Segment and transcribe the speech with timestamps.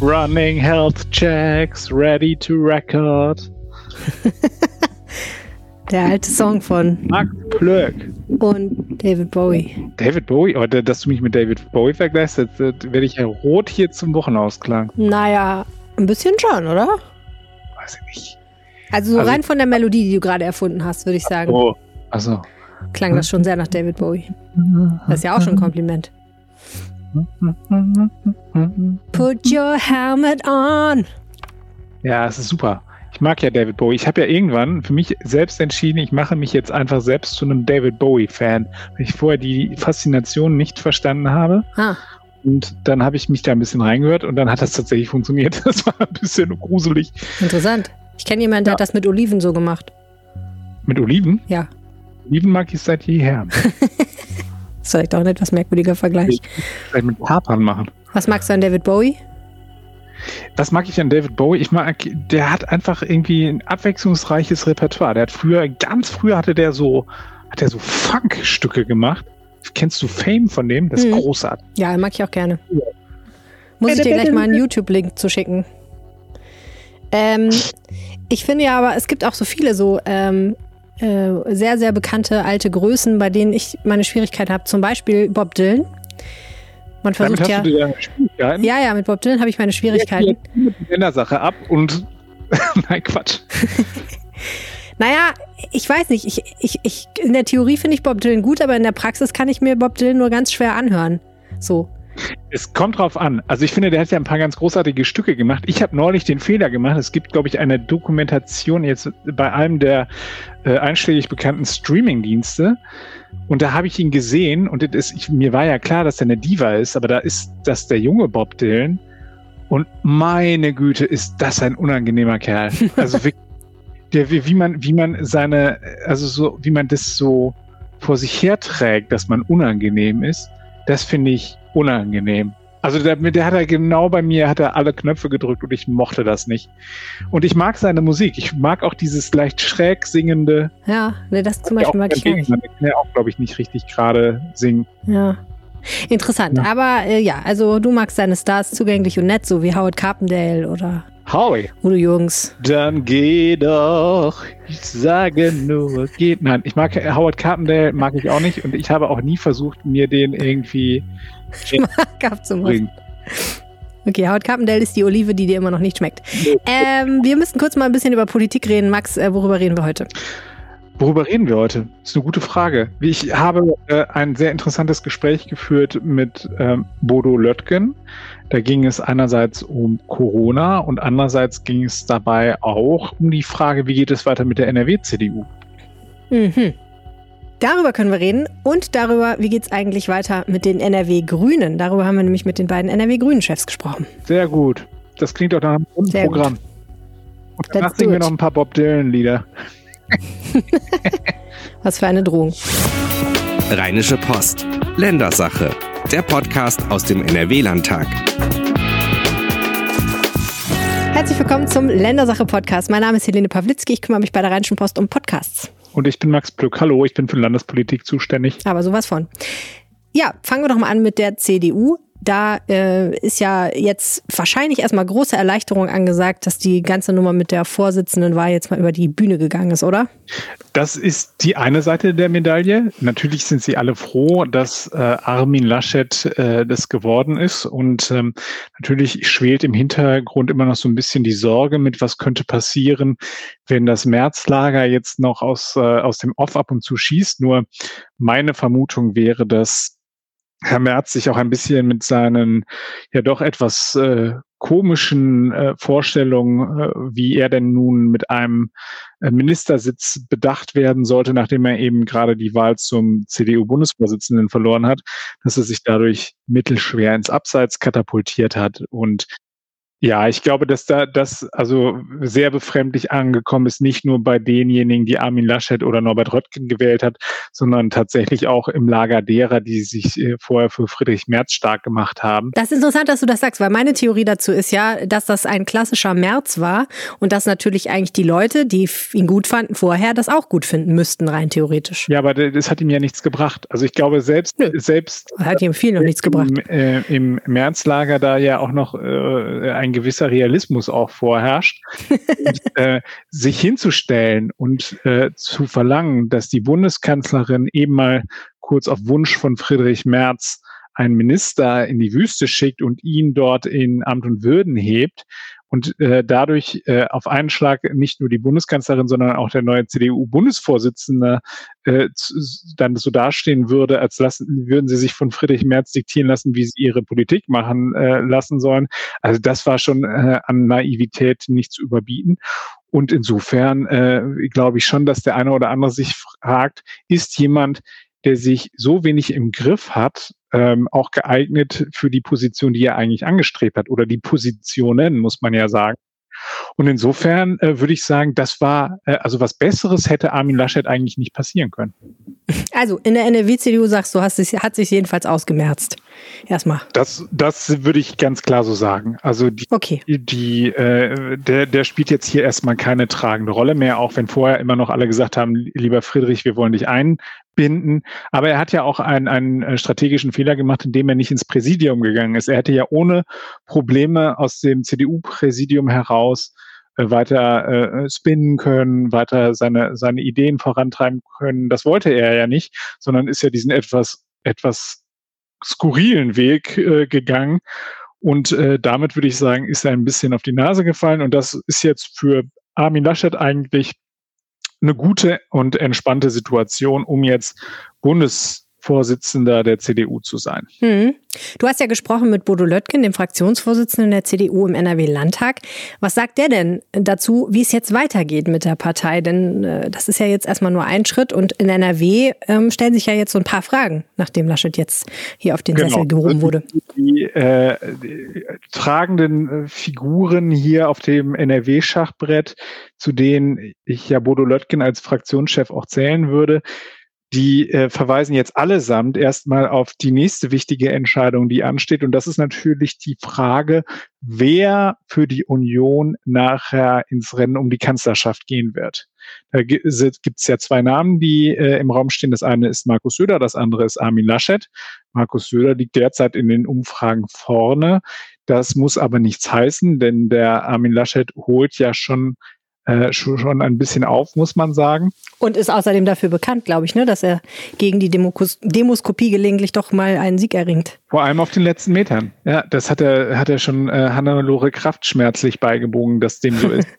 [0.00, 3.40] Running health checks, ready to record.
[5.90, 7.94] Der alte Song von Max Plöck.
[8.40, 9.90] und David Bowie.
[9.96, 10.56] David Bowie?
[10.56, 14.90] Oh, dass du mich mit David Bowie vergleichst, werde ich ja rot hier zum Wochenausklang.
[14.96, 15.64] Naja,
[15.96, 16.88] ein bisschen schon, oder?
[17.80, 18.38] Weiß ich nicht.
[18.90, 21.52] Also so Also- rein von der Melodie, die du gerade erfunden hast, würde ich sagen,
[21.52, 21.74] Oh,
[22.10, 22.42] also.
[22.92, 24.24] klang das schon sehr nach David Bowie.
[25.06, 26.10] Das ist ja auch schon ein Kompliment.
[29.12, 31.04] Put your helmet on.
[32.02, 32.82] Ja, es ist super.
[33.12, 33.94] Ich mag ja David Bowie.
[33.94, 37.46] Ich habe ja irgendwann für mich selbst entschieden, ich mache mich jetzt einfach selbst zu
[37.46, 41.64] einem David Bowie-Fan, weil ich vorher die Faszination nicht verstanden habe.
[41.76, 41.96] Ah,
[42.44, 45.62] Und dann habe ich mich da ein bisschen reingehört und dann hat das tatsächlich funktioniert.
[45.64, 47.10] Das war ein bisschen gruselig.
[47.40, 47.90] interessant.
[48.18, 48.74] Ich kenne jemanden, der Ja.
[48.74, 49.90] hat das mit Oliven so gemacht.
[50.84, 51.40] Mit Oliven?
[51.48, 51.66] Ja.
[52.28, 53.46] Oliven mag ich seit jeher.
[54.86, 56.40] Das ist vielleicht auch ein etwas merkwürdiger Vergleich.
[56.90, 57.90] Vielleicht mit Kapern machen.
[58.12, 59.16] Was magst du an David Bowie?
[60.54, 61.58] Was mag ich an David Bowie?
[61.58, 65.14] Ich mag, der hat einfach irgendwie ein abwechslungsreiches Repertoire.
[65.14, 67.04] Der hat früher, ganz früher hatte der so,
[67.50, 69.24] hat er so Funk-Stücke gemacht.
[69.74, 70.88] Kennst du Fame von dem?
[70.88, 71.20] Das ist Mhm.
[71.20, 71.66] großartig.
[71.76, 72.60] Ja, mag ich auch gerne.
[73.80, 75.64] Muss ich dir gleich mal einen YouTube-Link zu schicken.
[77.10, 77.50] Ähm,
[78.28, 80.54] ich finde ja aber, es gibt auch so viele so ähm,
[81.00, 84.64] äh, sehr, sehr bekannte alte Größen, bei denen ich meine Schwierigkeiten habe.
[84.64, 85.86] Zum Beispiel Bob Dylan.
[87.02, 88.56] Man versucht hast ja.
[88.56, 90.36] Ja, ja, mit Bob Dylan habe ich meine Schwierigkeiten.
[90.54, 92.06] Mit der Sache ab und
[92.88, 93.40] nein, Quatsch.
[94.98, 95.34] Naja,
[95.72, 96.24] ich weiß nicht.
[96.24, 99.32] Ich, ich, ich, in der Theorie finde ich Bob Dylan gut, aber in der Praxis
[99.32, 101.20] kann ich mir Bob Dylan nur ganz schwer anhören.
[101.58, 101.88] So.
[102.50, 103.42] Es kommt drauf an.
[103.46, 105.64] Also ich finde, der hat ja ein paar ganz großartige Stücke gemacht.
[105.66, 106.96] Ich habe neulich den Fehler gemacht.
[106.98, 110.08] Es gibt, glaube ich, eine Dokumentation jetzt bei einem der
[110.64, 112.76] äh, einschlägig bekannten Streaming-Dienste.
[113.48, 116.22] Und da habe ich ihn gesehen und ist, ich, mir war ja klar, dass er
[116.22, 118.98] eine Diva ist, aber da ist das der junge Bob Dylan.
[119.68, 122.70] Und meine Güte, ist das ein unangenehmer Kerl.
[122.96, 123.42] Also wirklich,
[124.12, 127.54] der, wie, wie man, wie man seine, also so, wie man das so
[127.98, 130.48] vor sich herträgt, dass man unangenehm ist,
[130.86, 132.54] das finde ich unangenehm.
[132.82, 135.88] Also der, der hat er genau bei mir, hat er alle Knöpfe gedrückt und ich
[135.88, 136.70] mochte das nicht.
[137.30, 138.38] Und ich mag seine Musik.
[138.38, 140.70] Ich mag auch dieses leicht schräg singende.
[140.86, 142.48] Ja, ne, das zum Beispiel mag ich nicht.
[142.48, 144.86] Kann ja auch, glaube ich, nicht richtig gerade singen.
[145.06, 145.36] Ja.
[146.08, 146.58] Interessant.
[146.58, 146.64] Ja.
[146.64, 150.68] Aber äh, ja, also du magst deine Stars zugänglich und nett, so wie Howard Carpendale
[150.68, 151.70] oder Howie.
[151.82, 152.54] Udo Jürgens.
[152.62, 154.44] Dann geh doch.
[154.68, 156.40] Ich sage nur, geht.
[156.40, 158.64] Nein, ich mag Howard Carpendale, mag ich auch nicht.
[158.64, 161.02] Und ich habe auch nie versucht, mir den irgendwie
[162.42, 162.90] Zum zu bringen.
[164.06, 166.22] Okay, Howard Carpendale ist die Olive, die dir immer noch nicht schmeckt.
[166.64, 168.88] Ähm, wir müssen kurz mal ein bisschen über Politik reden.
[168.88, 170.06] Max, äh, worüber reden wir heute?
[170.98, 171.88] Worüber reden wir heute?
[172.00, 172.88] Das ist eine gute Frage.
[173.00, 177.94] Ich habe äh, ein sehr interessantes Gespräch geführt mit ähm, Bodo Löttgen.
[178.48, 183.86] Da ging es einerseits um Corona und andererseits ging es dabei auch um die Frage,
[183.86, 185.44] wie geht es weiter mit der NRW-CDU?
[186.30, 186.74] Mhm.
[187.58, 191.78] Darüber können wir reden und darüber, wie geht's eigentlich weiter mit den NRW-Grünen.
[191.78, 194.06] Darüber haben wir nämlich mit den beiden NRW-Grünen-Chefs gesprochen.
[194.24, 194.86] Sehr gut.
[195.18, 196.34] Das klingt doch nach einem guten Sehr gut.
[196.34, 196.58] Programm.
[197.56, 199.46] Und danach Let's singen wir noch ein paar Bob Dylan-Lieder.
[201.82, 202.52] Was für eine Drohung.
[203.70, 204.66] Rheinische Post.
[204.98, 205.70] Ländersache.
[206.12, 208.06] Der Podcast aus dem NRW-Landtag.
[211.14, 212.90] Herzlich willkommen zum Ländersache-Podcast.
[212.90, 213.94] Mein Name ist Helene Pawlitzki.
[213.94, 215.72] Ich kümmere mich bei der Rheinischen Post um Podcasts.
[215.96, 216.78] Und ich bin Max Plück.
[216.82, 218.58] Hallo, ich bin für Landespolitik zuständig.
[218.66, 219.28] Aber sowas von.
[220.12, 221.96] Ja, fangen wir doch mal an mit der CDU.
[222.20, 227.50] Da äh, ist ja jetzt wahrscheinlich erstmal große Erleichterung angesagt, dass die ganze Nummer mit
[227.50, 230.08] der Vorsitzendenwahl jetzt mal über die Bühne gegangen ist, oder?
[230.72, 232.92] Das ist die eine Seite der Medaille.
[233.00, 237.64] Natürlich sind sie alle froh, dass äh, Armin Laschet äh, das geworden ist.
[237.64, 238.34] Und ähm,
[238.78, 243.16] natürlich schwelt im Hintergrund immer noch so ein bisschen die Sorge mit, was könnte passieren,
[243.66, 247.40] wenn das Märzlager jetzt noch aus, äh, aus dem Off ab und zu schießt.
[247.40, 247.64] Nur
[248.18, 249.95] meine Vermutung wäre, dass
[250.66, 252.64] Herr Merz sich auch ein bisschen mit seinen
[253.12, 258.70] ja doch etwas äh, komischen äh, Vorstellungen, äh, wie er denn nun mit einem
[259.20, 265.02] äh, Ministersitz bedacht werden sollte, nachdem er eben gerade die Wahl zum CDU-Bundesvorsitzenden verloren hat,
[265.44, 268.82] dass er sich dadurch mittelschwer ins Abseits katapultiert hat.
[268.90, 269.26] Und
[270.00, 275.06] ja, ich glaube, dass da das also sehr befremdlich angekommen ist, nicht nur bei denjenigen,
[275.06, 277.16] die Armin Laschet oder Norbert Röttgen gewählt hat,
[277.50, 282.22] sondern tatsächlich auch im Lager derer, die sich äh, vorher für Friedrich Merz stark gemacht
[282.22, 282.50] haben.
[282.52, 285.46] Das ist interessant, dass du das sagst, weil meine Theorie dazu ist ja, dass das
[285.46, 286.88] ein klassischer März war
[287.18, 290.94] und dass natürlich eigentlich die Leute, die ihn gut fanden vorher, das auch gut finden
[290.94, 292.06] müssten, rein theoretisch.
[292.10, 293.66] Ja, aber das hat ihm ja nichts gebracht.
[293.70, 294.70] Also ich glaube, selbst, Nö.
[294.74, 296.50] selbst Hat ihm viel noch nichts gebracht.
[296.50, 302.76] Im, äh, im Märzlager da ja auch noch äh, ein gewisser Realismus auch vorherrscht, und,
[302.76, 303.00] äh,
[303.30, 308.22] sich hinzustellen und äh, zu verlangen, dass die Bundeskanzlerin eben mal
[308.60, 310.62] kurz auf Wunsch von Friedrich Merz
[310.94, 315.24] einen Minister in die Wüste schickt und ihn dort in Amt und Würden hebt,
[315.68, 319.86] und äh, dadurch äh, auf einen Schlag nicht nur die Bundeskanzlerin, sondern auch der neue
[319.86, 321.40] CDU-Bundesvorsitzende
[321.84, 322.08] äh,
[322.76, 326.64] dann so dastehen würde, als lassen, würden sie sich von Friedrich Merz diktieren lassen, wie
[326.64, 328.86] sie ihre Politik machen äh, lassen sollen.
[329.22, 332.36] Also das war schon äh, an Naivität nicht zu überbieten.
[332.90, 337.80] Und insofern äh, glaube ich schon, dass der eine oder andere sich fragt, ist jemand,
[338.24, 342.96] der sich so wenig im Griff hat, ähm, auch geeignet für die Position, die er
[342.96, 345.96] eigentlich angestrebt hat oder die Positionen, muss man ja sagen.
[346.76, 350.86] Und insofern äh, würde ich sagen, das war, äh, also was Besseres hätte Armin Laschet
[350.86, 351.94] eigentlich nicht passieren können.
[352.72, 355.96] Also in der NRW-CDU sagst du, hast, hat sich jedenfalls ausgemerzt.
[356.46, 356.80] Erstmal.
[356.92, 359.16] Das, das würde ich ganz klar so sagen.
[359.22, 360.02] Also die, okay.
[360.06, 364.60] die, äh, der, der spielt jetzt hier erstmal keine tragende Rolle mehr, auch wenn vorher
[364.60, 367.18] immer noch alle gesagt haben, lieber Friedrich, wir wollen dich ein,
[367.56, 368.02] binden.
[368.30, 371.44] Aber er hat ja auch einen, einen äh, strategischen Fehler gemacht, indem er nicht ins
[371.44, 372.48] Präsidium gegangen ist.
[372.48, 373.24] Er hätte ja ohne
[373.66, 376.54] Probleme aus dem CDU-Präsidium heraus
[376.96, 377.68] weiter
[378.04, 381.68] äh, spinnen können, weiter seine, seine Ideen vorantreiben können.
[381.68, 385.02] Das wollte er ja nicht, sondern ist ja diesen etwas, etwas
[385.64, 387.60] skurrilen Weg äh, gegangen.
[388.20, 391.20] Und äh, damit würde ich sagen, ist er ein bisschen auf die Nase gefallen.
[391.20, 392.44] Und das ist jetzt für
[392.74, 393.94] Armin Laschet eigentlich
[394.82, 397.62] eine gute und entspannte Situation, um jetzt
[398.86, 400.66] Bundesvorsitzender der CDU zu sein.
[400.78, 401.14] Hm.
[401.58, 405.60] Du hast ja gesprochen mit Bodo Löttgen, dem Fraktionsvorsitzenden der CDU im NRW-Landtag.
[406.00, 409.20] Was sagt der denn dazu, wie es jetzt weitergeht mit der Partei?
[409.20, 412.94] Denn äh, das ist ja jetzt erstmal nur ein Schritt und in NRW ähm, stellen
[412.94, 415.06] sich ja jetzt so ein paar Fragen, nachdem Laschet jetzt
[415.36, 415.88] hier auf den genau.
[415.88, 416.62] Sessel gehoben wurde.
[416.96, 422.54] Die, äh, die tragenden äh, Figuren hier auf dem NRW-Schachbrett,
[422.96, 426.62] zu denen ich ja Bodo Löttgen als Fraktionschef auch zählen würde,
[427.32, 432.04] die äh, verweisen jetzt allesamt erstmal auf die nächste wichtige Entscheidung, die ansteht.
[432.04, 433.82] Und das ist natürlich die Frage,
[434.20, 439.06] wer für die Union nachher ins Rennen um die Kanzlerschaft gehen wird.
[439.50, 442.30] Da gibt es ja zwei Namen, die äh, im Raum stehen.
[442.30, 444.66] Das eine ist Markus Söder, das andere ist Armin Laschet.
[445.12, 448.02] Markus Söder liegt derzeit in den Umfragen vorne.
[448.46, 452.36] Das muss aber nichts heißen, denn der Armin Laschet holt ja schon
[452.86, 455.10] äh, schon ein bisschen auf, muss man sagen.
[455.38, 457.42] Und ist außerdem dafür bekannt, glaube ich, ne, dass er
[457.78, 460.98] gegen die Demokos Demoskopie gelegentlich doch mal einen Sieg erringt.
[461.08, 462.32] Vor allem auf den letzten Metern.
[462.44, 466.68] Ja, das hat er, hat er schon äh, Hannelore Kraft schmerzlich beigebogen, dass dem so
[466.70, 466.88] ist.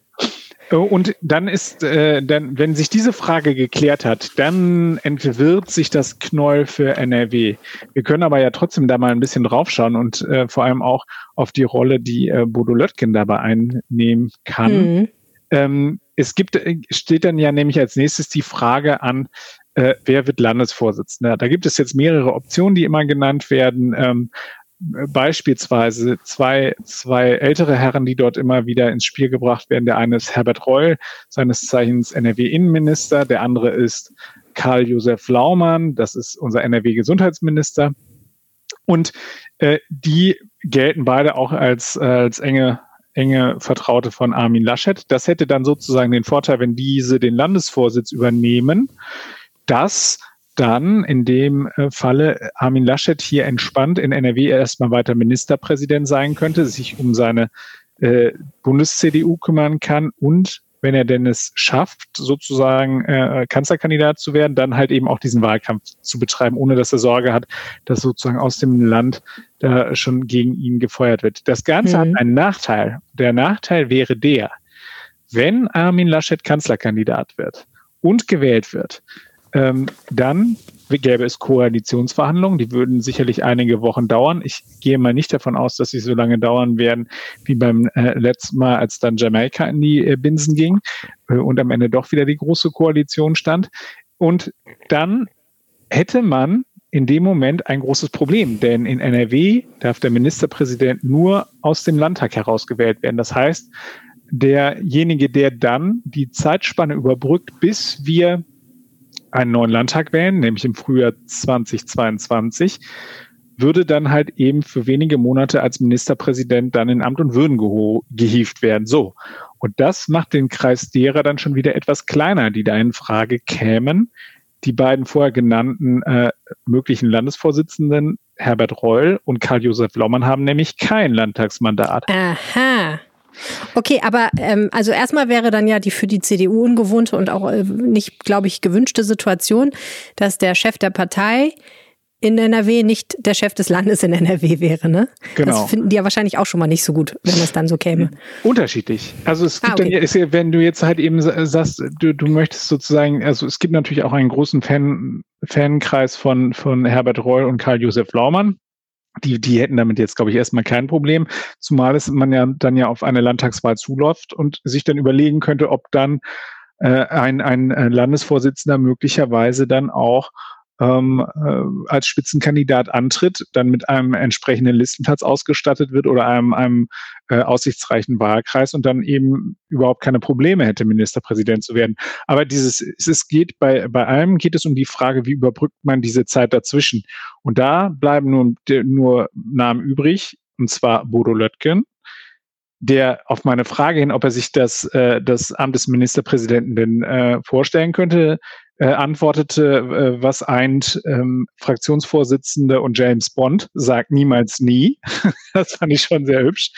[0.70, 6.20] Und dann ist, äh, dann, wenn sich diese Frage geklärt hat, dann entwirrt sich das
[6.20, 7.56] Knoll für NRW.
[7.94, 11.06] Wir können aber ja trotzdem da mal ein bisschen draufschauen und äh, vor allem auch
[11.36, 14.96] auf die Rolle, die äh, Bodo Löttgen dabei einnehmen kann.
[14.96, 15.08] Mhm.
[15.52, 19.30] Ähm, es gibt, äh, steht dann ja nämlich als nächstes die Frage an,
[19.76, 21.38] äh, wer wird Landesvorsitzender?
[21.38, 23.94] Da gibt es jetzt mehrere Optionen, die immer genannt werden.
[23.98, 24.32] Ähm,
[24.80, 29.86] beispielsweise zwei, zwei ältere Herren, die dort immer wieder ins Spiel gebracht werden.
[29.86, 30.98] Der eine ist Herbert Reul,
[31.30, 33.26] seines Zeichens NRW-Innenminister.
[33.26, 34.14] Der andere ist
[34.54, 37.94] Karl-Josef Laumann, das ist unser NRW-Gesundheitsminister.
[38.86, 39.14] Und
[39.58, 42.80] äh, die gelten beide auch als, als enge
[43.18, 45.02] enge Vertraute von Armin Laschet.
[45.08, 48.90] Das hätte dann sozusagen den Vorteil, wenn diese den Landesvorsitz übernehmen,
[49.66, 50.20] dass
[50.56, 56.36] dann in dem äh, Falle Armin Laschet hier entspannt in NRW erstmal weiter Ministerpräsident sein
[56.36, 57.50] könnte, sich um seine
[58.00, 58.34] äh,
[58.64, 64.76] Bundes-CDU kümmern kann und wenn er denn es schafft, sozusagen äh, Kanzlerkandidat zu werden, dann
[64.76, 67.46] halt eben auch diesen Wahlkampf zu betreiben, ohne dass er Sorge hat,
[67.86, 69.22] dass sozusagen aus dem Land
[69.60, 71.48] da schon gegen ihn gefeuert wird.
[71.48, 72.02] Das Ganze mhm.
[72.02, 73.00] hat einen Nachteil.
[73.14, 74.52] Der Nachteil wäre der,
[75.32, 77.68] wenn Armin Laschet Kanzlerkandidat wird
[78.02, 79.04] und gewählt wird,
[79.54, 80.58] ähm, dann
[80.90, 84.42] gäbe es Koalitionsverhandlungen, die würden sicherlich einige Wochen dauern.
[84.44, 87.10] Ich gehe mal nicht davon aus, dass sie so lange dauern werden
[87.46, 90.80] wie beim äh, letzten Mal, als dann Jamaika in die äh, Binsen ging
[91.30, 93.70] äh, und am Ende doch wieder die große Koalition stand.
[94.18, 94.54] Und
[94.88, 95.28] dann
[95.90, 101.48] hätte man in dem Moment ein großes Problem, denn in NRW darf der Ministerpräsident nur
[101.62, 103.18] aus dem Landtag herausgewählt werden.
[103.18, 103.70] Das heißt,
[104.32, 108.44] derjenige, der dann die Zeitspanne überbrückt, bis wir
[109.32, 112.80] einen neuen Landtag wählen, nämlich im Frühjahr 2022,
[113.58, 117.58] würde dann halt eben für wenige Monate als Ministerpräsident dann in Amt und Würden
[118.12, 118.86] gehievt werden.
[118.86, 119.16] So.
[119.58, 123.40] Und das macht den Kreis derer dann schon wieder etwas kleiner, die da in Frage
[123.40, 124.12] kämen.
[124.64, 126.32] Die beiden vorher genannten äh,
[126.66, 132.06] möglichen Landesvorsitzenden Herbert Reul und Karl-Josef Laumann haben nämlich kein Landtagsmandat.
[132.10, 133.00] Aha.
[133.76, 137.50] Okay, aber ähm, also erstmal wäre dann ja die für die CDU ungewohnte und auch
[137.52, 139.72] äh, nicht, glaube ich, gewünschte Situation,
[140.16, 141.52] dass der Chef der Partei
[142.20, 145.08] in NRW nicht der Chef des Landes in NRW wäre, ne?
[145.36, 145.52] Genau.
[145.52, 147.78] Das finden die ja wahrscheinlich auch schon mal nicht so gut, wenn es dann so
[147.78, 148.10] käme.
[148.44, 149.14] Unterschiedlich.
[149.26, 149.92] Also es gibt Ah, okay.
[149.92, 153.46] dann, ist ja, wenn du jetzt halt eben sa- sagst, du, du möchtest sozusagen, also
[153.46, 158.58] es gibt natürlich auch einen großen Fan, Fankreis von, von Herbert Reul und Karl-Josef Laumann.
[159.24, 161.28] Die, die hätten damit jetzt, glaube ich, erstmal kein Problem,
[161.60, 165.70] zumal es man ja dann ja auf eine Landtagswahl zuläuft und sich dann überlegen könnte,
[165.70, 166.20] ob dann
[166.80, 170.32] äh, ein, ein äh, Landesvorsitzender möglicherweise dann auch
[170.80, 176.88] ähm, äh, als Spitzenkandidat antritt, dann mit einem entsprechenden Listenplatz ausgestattet wird oder einem, einem
[177.30, 181.96] äh, aussichtsreichen Wahlkreis und dann eben überhaupt keine Probleme hätte, Ministerpräsident zu werden.
[182.28, 186.02] Aber dieses, es geht bei, bei allem geht es um die Frage, wie überbrückt man
[186.02, 187.04] diese Zeit dazwischen?
[187.42, 188.54] Und da bleiben nur,
[188.84, 191.84] nur Namen übrig, und zwar Bodo Löttgen,
[192.80, 197.04] der auf meine Frage hin, ob er sich das, äh, das Amt des Ministerpräsidenten denn
[197.04, 198.38] äh, vorstellen könnte,
[198.80, 205.00] äh, antwortete, äh, was eint ähm, Fraktionsvorsitzende und James Bond, sagt niemals nie.
[205.54, 206.72] das fand ich schon sehr hübsch.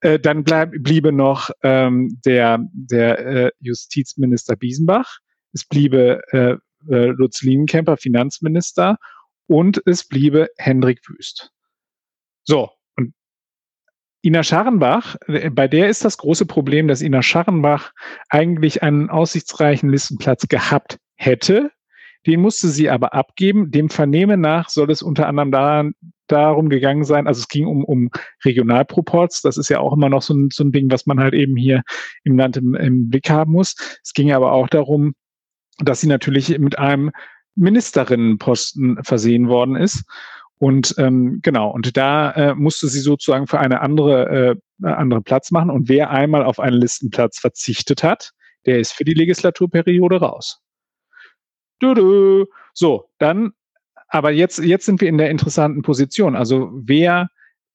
[0.00, 5.18] Äh, dann bleib, bliebe noch ähm, der, der äh, Justizminister Biesenbach.
[5.52, 6.56] Es bliebe äh,
[6.92, 8.98] äh, Lutz Lienkemper, Finanzminister.
[9.46, 11.50] Und es bliebe Hendrik Wüst.
[12.44, 13.14] So, und
[14.22, 17.92] Ina Scharrenbach, äh, bei der ist das große Problem, dass Ina Scharrenbach
[18.28, 21.70] eigentlich einen aussichtsreichen Listenplatz gehabt hätte.
[22.26, 23.70] Den musste sie aber abgeben.
[23.70, 25.94] Dem Vernehmen nach soll es unter anderem daran,
[26.26, 28.10] darum gegangen sein, also es ging um, um
[28.44, 29.42] Regionalproports.
[29.42, 31.56] Das ist ja auch immer noch so ein, so ein Ding, was man halt eben
[31.56, 31.82] hier
[32.24, 33.74] im Land im, im Blick haben muss.
[34.02, 35.14] Es ging aber auch darum,
[35.78, 37.10] dass sie natürlich mit einem
[37.56, 40.04] Ministerinnenposten versehen worden ist.
[40.58, 45.50] Und ähm, genau, und da äh, musste sie sozusagen für eine andere, äh, andere Platz
[45.50, 45.68] machen.
[45.68, 48.30] Und wer einmal auf einen Listenplatz verzichtet hat,
[48.64, 50.63] der ist für die Legislaturperiode raus.
[51.78, 52.46] Du.
[52.72, 53.52] So, dann,
[54.08, 56.36] aber jetzt, jetzt sind wir in der interessanten Position.
[56.36, 57.28] Also wer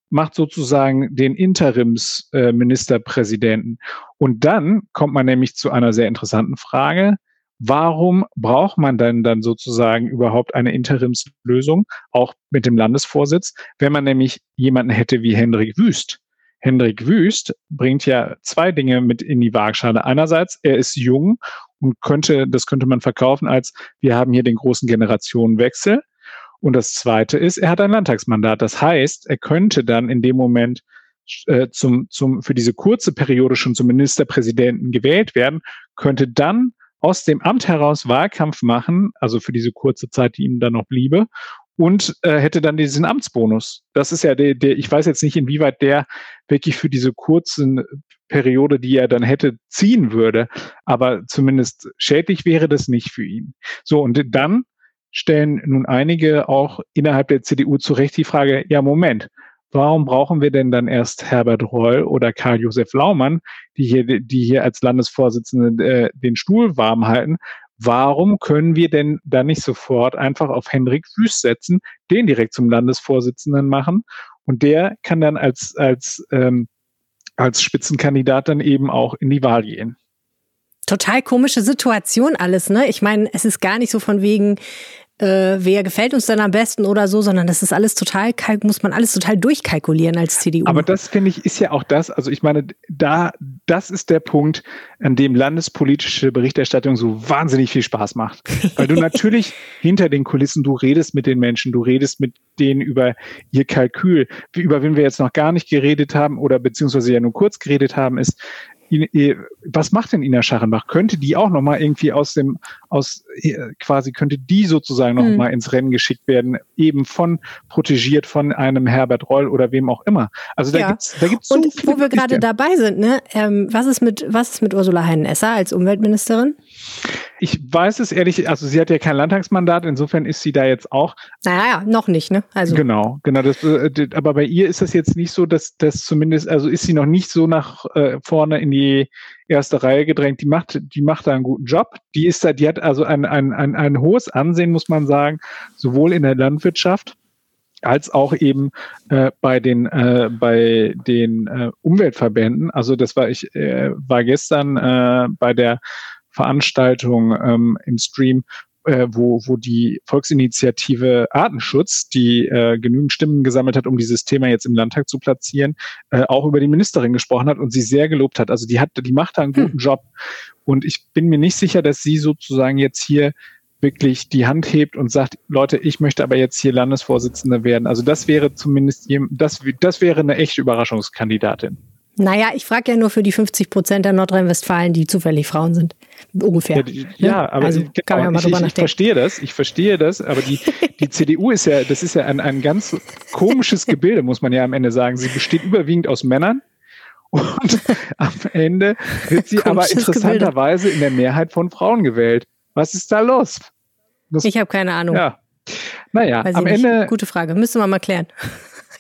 [0.10, 3.74] macht sozusagen den Interimsministerpräsidenten?
[3.74, 3.77] Äh?
[4.18, 7.15] Und dann kommt man nämlich zu einer sehr interessanten Frage.
[7.60, 14.06] Warum braucht man denn dann sozusagen überhaupt eine Interimslösung, auch mit dem Landesvorsitz, wenn man
[14.06, 16.22] nämlich jemanden hätte wie Hendrik Wüst?
[16.60, 20.06] Hendrik Wüst bringt ja zwei Dinge mit in die Waagschale.
[20.06, 21.38] Einerseits, er ist jung
[21.79, 26.01] und könnte, das könnte man verkaufen als, wir haben hier den großen Generationenwechsel.
[26.62, 28.62] Und das zweite ist, er hat ein Landtagsmandat.
[28.62, 30.81] Das heißt, er könnte dann in dem Moment
[31.45, 35.62] äh, zum, zum, für diese kurze Periode schon zum Ministerpräsidenten gewählt werden,
[35.95, 40.59] könnte dann aus dem Amt heraus Wahlkampf machen, also für diese kurze Zeit, die ihm
[40.59, 41.27] dann noch bliebe,
[41.77, 43.83] und äh, hätte dann diesen Amtsbonus.
[43.93, 46.07] Das ist ja der, der, ich weiß jetzt nicht, inwieweit der
[46.50, 47.86] wirklich für diese kurzen
[48.29, 50.48] Periode, die er dann hätte, ziehen würde,
[50.86, 53.53] aber zumindest schädlich wäre das nicht für ihn.
[53.83, 54.63] So, und dann
[55.12, 59.27] stellen nun einige auch innerhalb der CDU zu Recht die Frage, ja, Moment,
[59.71, 63.41] warum brauchen wir denn dann erst Herbert Reul oder Karl-Josef Laumann,
[63.77, 67.38] die hier, die hier als Landesvorsitzende äh, den Stuhl warm halten?
[67.81, 71.79] Warum können wir denn dann nicht sofort einfach auf Hendrik Wüst setzen,
[72.12, 74.03] den direkt zum Landesvorsitzenden machen
[74.45, 76.67] und der kann dann als, als, ähm,
[77.39, 79.99] als Spitzenkandidat dann eben auch in die Wahl gehen?
[80.89, 82.88] Total komische Situation alles, ne?
[82.88, 84.55] Ich meine, es ist gar nicht so von wegen,
[85.19, 88.31] äh, wer gefällt uns denn am besten oder so, sondern das ist alles total,
[88.63, 90.63] muss man alles total durchkalkulieren als CDU.
[90.65, 93.34] Aber das finde ich ist ja auch das, also ich meine, da,
[93.67, 94.63] das ist der Punkt,
[95.00, 98.41] an dem landespolitische Berichterstattung so wahnsinnig viel Spaß macht.
[98.77, 102.81] Weil du natürlich hinter den Kulissen, du redest mit den Menschen, du redest mit denen
[102.81, 103.13] über
[103.51, 104.27] ihr Kalkül.
[104.55, 107.96] Über wen wir jetzt noch gar nicht geredet haben oder beziehungsweise ja nur kurz geredet
[107.96, 108.41] haben, ist,
[109.65, 110.88] was macht denn Ina Scharrenbach?
[110.88, 112.58] Könnte die auch noch mal irgendwie aus dem,
[112.89, 113.24] aus
[113.79, 115.38] quasi könnte die sozusagen noch mhm.
[115.38, 120.05] mal ins Rennen geschickt werden, eben von protegiert von einem Herbert Reul oder wem auch
[120.05, 120.31] immer.
[120.55, 120.88] Also da ja.
[120.89, 124.25] gibt's, da gibt's so Und wo wir gerade dabei sind, ne, ähm, was ist mit,
[124.27, 126.55] was ist mit Ursula Heinen-Esser als Umweltministerin?
[127.39, 130.91] Ich weiß es ehrlich, also sie hat ja kein Landtagsmandat, insofern ist sie da jetzt
[130.91, 131.15] auch.
[131.46, 132.43] Naja, noch nicht, ne?
[132.53, 132.75] Also.
[132.75, 133.41] Genau, genau.
[133.41, 133.63] Das,
[134.13, 137.05] aber bei ihr ist das jetzt nicht so, dass das zumindest, also ist sie noch
[137.05, 138.78] nicht so nach äh, vorne in die
[139.48, 140.41] erste Reihe gedrängt.
[140.41, 141.95] Die macht, die macht da einen guten Job.
[142.15, 145.39] Die ist da, die hat also ein, ein, ein, ein hohes Ansehen, muss man sagen,
[145.75, 147.15] sowohl in der Landwirtschaft
[147.81, 148.71] als auch eben
[149.09, 152.71] äh, bei den äh, bei den äh, Umweltverbänden.
[152.71, 155.79] Also das war ich äh, war gestern äh, bei der
[156.29, 158.43] Veranstaltung ähm, im Stream
[158.89, 164.48] äh, wo, wo die Volksinitiative Artenschutz, die äh, genügend Stimmen gesammelt hat, um dieses Thema
[164.48, 165.75] jetzt im Landtag zu platzieren,
[166.10, 168.50] äh, auch über die Ministerin gesprochen hat und sie sehr gelobt hat.
[168.50, 169.77] Also die hat, die macht da einen guten hm.
[169.77, 170.01] Job.
[170.65, 173.34] Und ich bin mir nicht sicher, dass sie sozusagen jetzt hier
[173.81, 177.88] wirklich die Hand hebt und sagt, Leute, ich möchte aber jetzt hier Landesvorsitzende werden.
[177.88, 181.77] Also das wäre zumindest, das, das wäre eine echte Überraschungskandidatin.
[182.20, 185.96] Naja, ich frage ja nur für die 50 Prozent der Nordrhein-Westfalen, die zufällig Frauen sind.
[186.34, 186.78] Ungefähr.
[186.78, 187.54] Ja, die, ja ne?
[187.54, 190.42] aber also, genau, kann man ja mal ich, ich verstehe das, ich verstehe das, aber
[190.42, 190.60] die,
[191.00, 192.96] die CDU ist ja, das ist ja ein, ein ganz
[193.32, 195.16] komisches Gebilde, muss man ja am Ende sagen.
[195.16, 196.62] Sie besteht überwiegend aus Männern
[197.30, 197.42] und
[198.18, 198.98] am Ende
[199.30, 200.96] wird sie aber interessanterweise Gebilde.
[200.96, 202.46] in der Mehrheit von Frauen gewählt.
[202.74, 203.60] Was ist da los?
[204.30, 205.16] Das, ich habe keine Ahnung.
[205.16, 205.40] Ja.
[206.12, 207.06] Naja, am Ende.
[207.08, 208.28] Gute Frage, müsste man mal klären.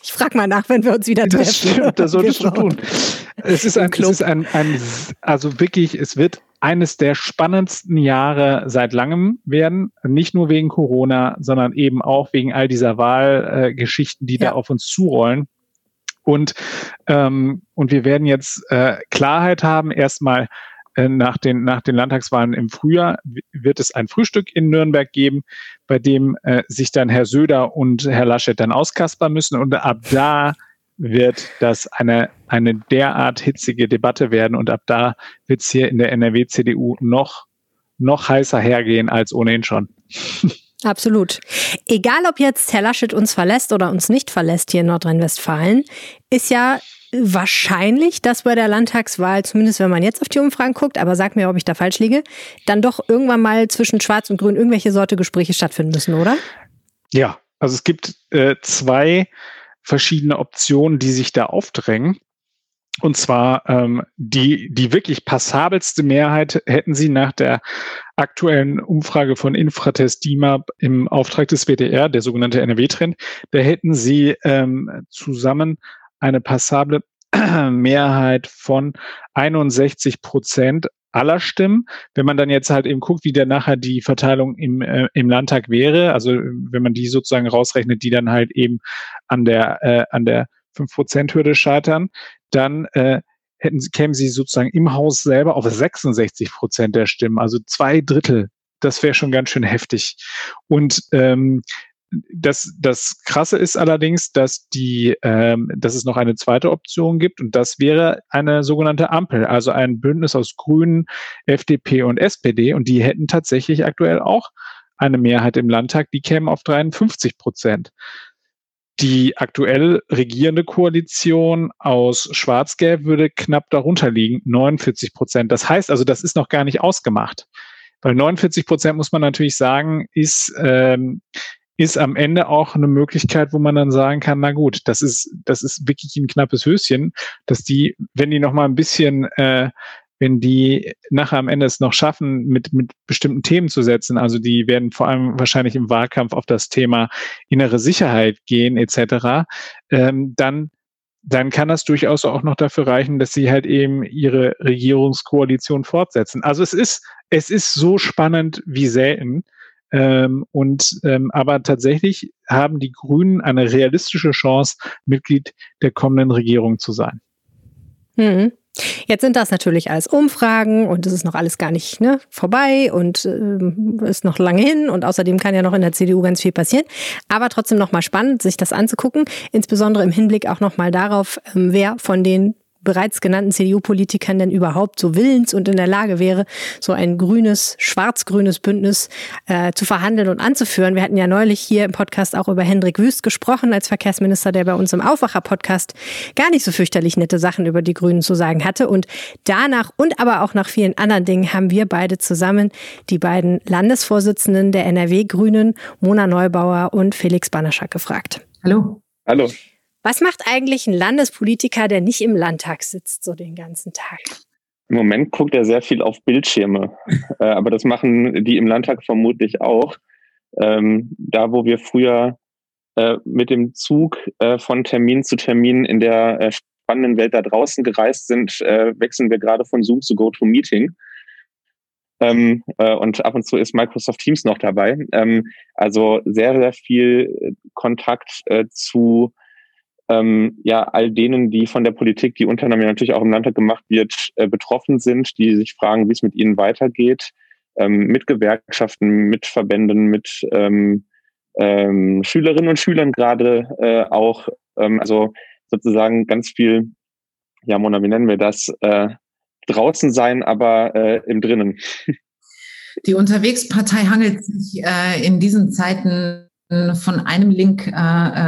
[0.01, 1.45] Ich frage mal nach, wenn wir uns wieder treffen.
[1.45, 2.77] Das stimmt, das solltest du tun.
[3.37, 4.81] Es ist, ein, es ist ein, ein,
[5.21, 9.91] also wirklich, es wird eines der spannendsten Jahre seit langem werden.
[10.03, 14.49] Nicht nur wegen Corona, sondern eben auch wegen all dieser Wahlgeschichten, die ja.
[14.49, 15.47] da auf uns zurollen.
[16.23, 16.53] Und,
[17.07, 20.47] ähm, und wir werden jetzt äh, Klarheit haben, erstmal äh,
[20.97, 23.19] nach den, nach den Landtagswahlen im Frühjahr
[23.51, 25.43] wird es ein Frühstück in Nürnberg geben,
[25.87, 29.59] bei dem äh, sich dann Herr Söder und Herr Laschet dann auskaspern müssen.
[29.59, 30.53] Und ab da
[30.97, 34.55] wird das eine, eine derart hitzige Debatte werden.
[34.55, 35.15] Und ab da
[35.47, 37.45] wird es hier in der NRW-CDU noch,
[37.97, 39.89] noch heißer hergehen als ohnehin schon.
[40.83, 41.39] Absolut.
[41.87, 45.83] Egal, ob jetzt Herr Laschet uns verlässt oder uns nicht verlässt hier in Nordrhein-Westfalen,
[46.29, 46.79] ist ja
[47.11, 51.35] wahrscheinlich, dass bei der Landtagswahl, zumindest wenn man jetzt auf die Umfragen guckt, aber sag
[51.35, 52.23] mir, ob ich da falsch liege,
[52.65, 56.37] dann doch irgendwann mal zwischen Schwarz und Grün irgendwelche Sorte Gespräche stattfinden müssen, oder?
[57.11, 59.27] Ja, also es gibt äh, zwei
[59.81, 62.19] verschiedene Optionen, die sich da aufdrängen.
[63.01, 67.61] Und zwar ähm, die, die wirklich passabelste Mehrheit hätten sie nach der
[68.15, 73.15] aktuellen Umfrage von Infratest DIMAP im Auftrag des WDR, der sogenannte NRW-Trend,
[73.51, 75.77] da hätten sie ähm, zusammen
[76.19, 77.03] eine passable
[77.71, 78.93] Mehrheit von
[79.33, 81.85] 61 Prozent aller Stimmen.
[82.13, 85.29] Wenn man dann jetzt halt eben guckt, wie dann nachher die Verteilung im, äh, im
[85.29, 88.79] Landtag wäre, also wenn man die sozusagen rausrechnet, die dann halt eben
[89.27, 92.09] an der, äh, an der 5%-Hürde scheitern,
[92.51, 93.21] dann äh,
[93.57, 98.49] hätten kämen sie sozusagen im Haus selber auf 66 Prozent der Stimmen, also zwei Drittel.
[98.79, 100.15] Das wäre schon ganz schön heftig.
[100.67, 101.61] Und ähm,
[102.33, 107.39] das, das Krasse ist allerdings, dass die, ähm, dass es noch eine zweite Option gibt
[107.39, 111.05] und das wäre eine sogenannte Ampel, also ein Bündnis aus Grünen,
[111.45, 114.49] FDP und SPD und die hätten tatsächlich aktuell auch
[114.97, 117.91] eine Mehrheit im Landtag, die kämen auf 53 Prozent.
[118.99, 125.51] Die aktuell regierende Koalition aus Schwarz-Gelb würde knapp darunter liegen, 49 Prozent.
[125.51, 127.45] Das heißt also, das ist noch gar nicht ausgemacht.
[128.01, 131.21] Weil 49 Prozent muss man natürlich sagen, ist ähm,
[131.79, 135.33] ist am Ende auch eine Möglichkeit, wo man dann sagen kann, na gut, das ist,
[135.45, 137.13] das ist wirklich ein knappes Höschen,
[137.45, 139.69] dass die, wenn die noch mal ein bisschen, äh,
[140.19, 144.37] wenn die nachher am Ende es noch schaffen, mit, mit bestimmten Themen zu setzen, also
[144.37, 147.09] die werden vor allem wahrscheinlich im Wahlkampf auf das Thema
[147.47, 149.47] innere Sicherheit gehen, etc.,
[149.89, 150.69] ähm, dann
[151.21, 156.43] dann kann das durchaus auch noch dafür reichen, dass sie halt eben ihre Regierungskoalition fortsetzen.
[156.43, 159.43] Also es ist, es ist so spannend wie selten.
[159.91, 166.77] Ähm, und ähm, aber tatsächlich haben die Grünen eine realistische Chance, Mitglied der kommenden Regierung
[166.79, 167.21] zu sein.
[168.15, 168.51] Mhm.
[169.07, 172.91] Jetzt sind das natürlich alles Umfragen und es ist noch alles gar nicht ne, vorbei
[172.93, 176.41] und äh, ist noch lange hin und außerdem kann ja noch in der CDU ganz
[176.41, 176.85] viel passieren.
[177.27, 181.95] Aber trotzdem nochmal spannend, sich das anzugucken, insbesondere im Hinblick auch nochmal darauf, ähm, wer
[181.97, 182.55] von den
[182.89, 186.45] bereits genannten CDU-Politikern denn überhaupt so willens und in der Lage wäre,
[186.79, 189.09] so ein grünes, schwarz-grünes Bündnis
[189.45, 190.95] äh, zu verhandeln und anzuführen.
[190.95, 194.63] Wir hatten ja neulich hier im Podcast auch über Hendrik Wüst gesprochen als Verkehrsminister, der
[194.63, 195.93] bei uns im Aufwacher-Podcast
[196.35, 198.89] gar nicht so fürchterlich nette Sachen über die Grünen zu sagen hatte.
[198.89, 199.05] Und
[199.43, 202.71] danach und aber auch nach vielen anderen Dingen haben wir beide zusammen
[203.11, 208.41] die beiden Landesvorsitzenden der NRW-Grünen, Mona Neubauer und Felix Banaschak, gefragt.
[208.63, 209.03] Hallo.
[209.27, 209.47] Hallo.
[210.01, 214.19] Was macht eigentlich ein Landespolitiker, der nicht im Landtag sitzt, so den ganzen Tag?
[214.87, 216.97] Im Moment guckt er sehr viel auf Bildschirme,
[217.39, 219.97] äh, aber das machen die im Landtag vermutlich auch.
[220.59, 222.39] Ähm, da, wo wir früher
[222.95, 227.41] äh, mit dem Zug äh, von Termin zu Termin in der äh, spannenden Welt da
[227.41, 230.95] draußen gereist sind, äh, wechseln wir gerade von Zoom zu GoToMeeting.
[232.21, 234.97] Ähm, äh, und ab und zu ist Microsoft Teams noch dabei.
[235.11, 239.33] Ähm, also sehr, sehr viel Kontakt zu
[240.09, 243.83] ähm, ja all denen, die von der Politik, die untereinander natürlich auch im Landtag gemacht
[243.89, 247.31] wird, äh, betroffen sind, die sich fragen, wie es mit ihnen weitergeht.
[247.79, 251.05] ähm, mit Gewerkschaften, mit Verbänden, mit ähm,
[251.57, 255.33] ähm, Schülerinnen und Schülern gerade äh, auch, ähm, also
[255.67, 256.91] sozusagen ganz viel,
[257.65, 259.09] ja Mona, wie nennen wir das, äh,
[259.67, 261.77] draußen sein, aber äh, im drinnen.
[263.05, 267.93] Die Unterwegspartei hangelt sich äh, in diesen Zeiten von einem Link äh,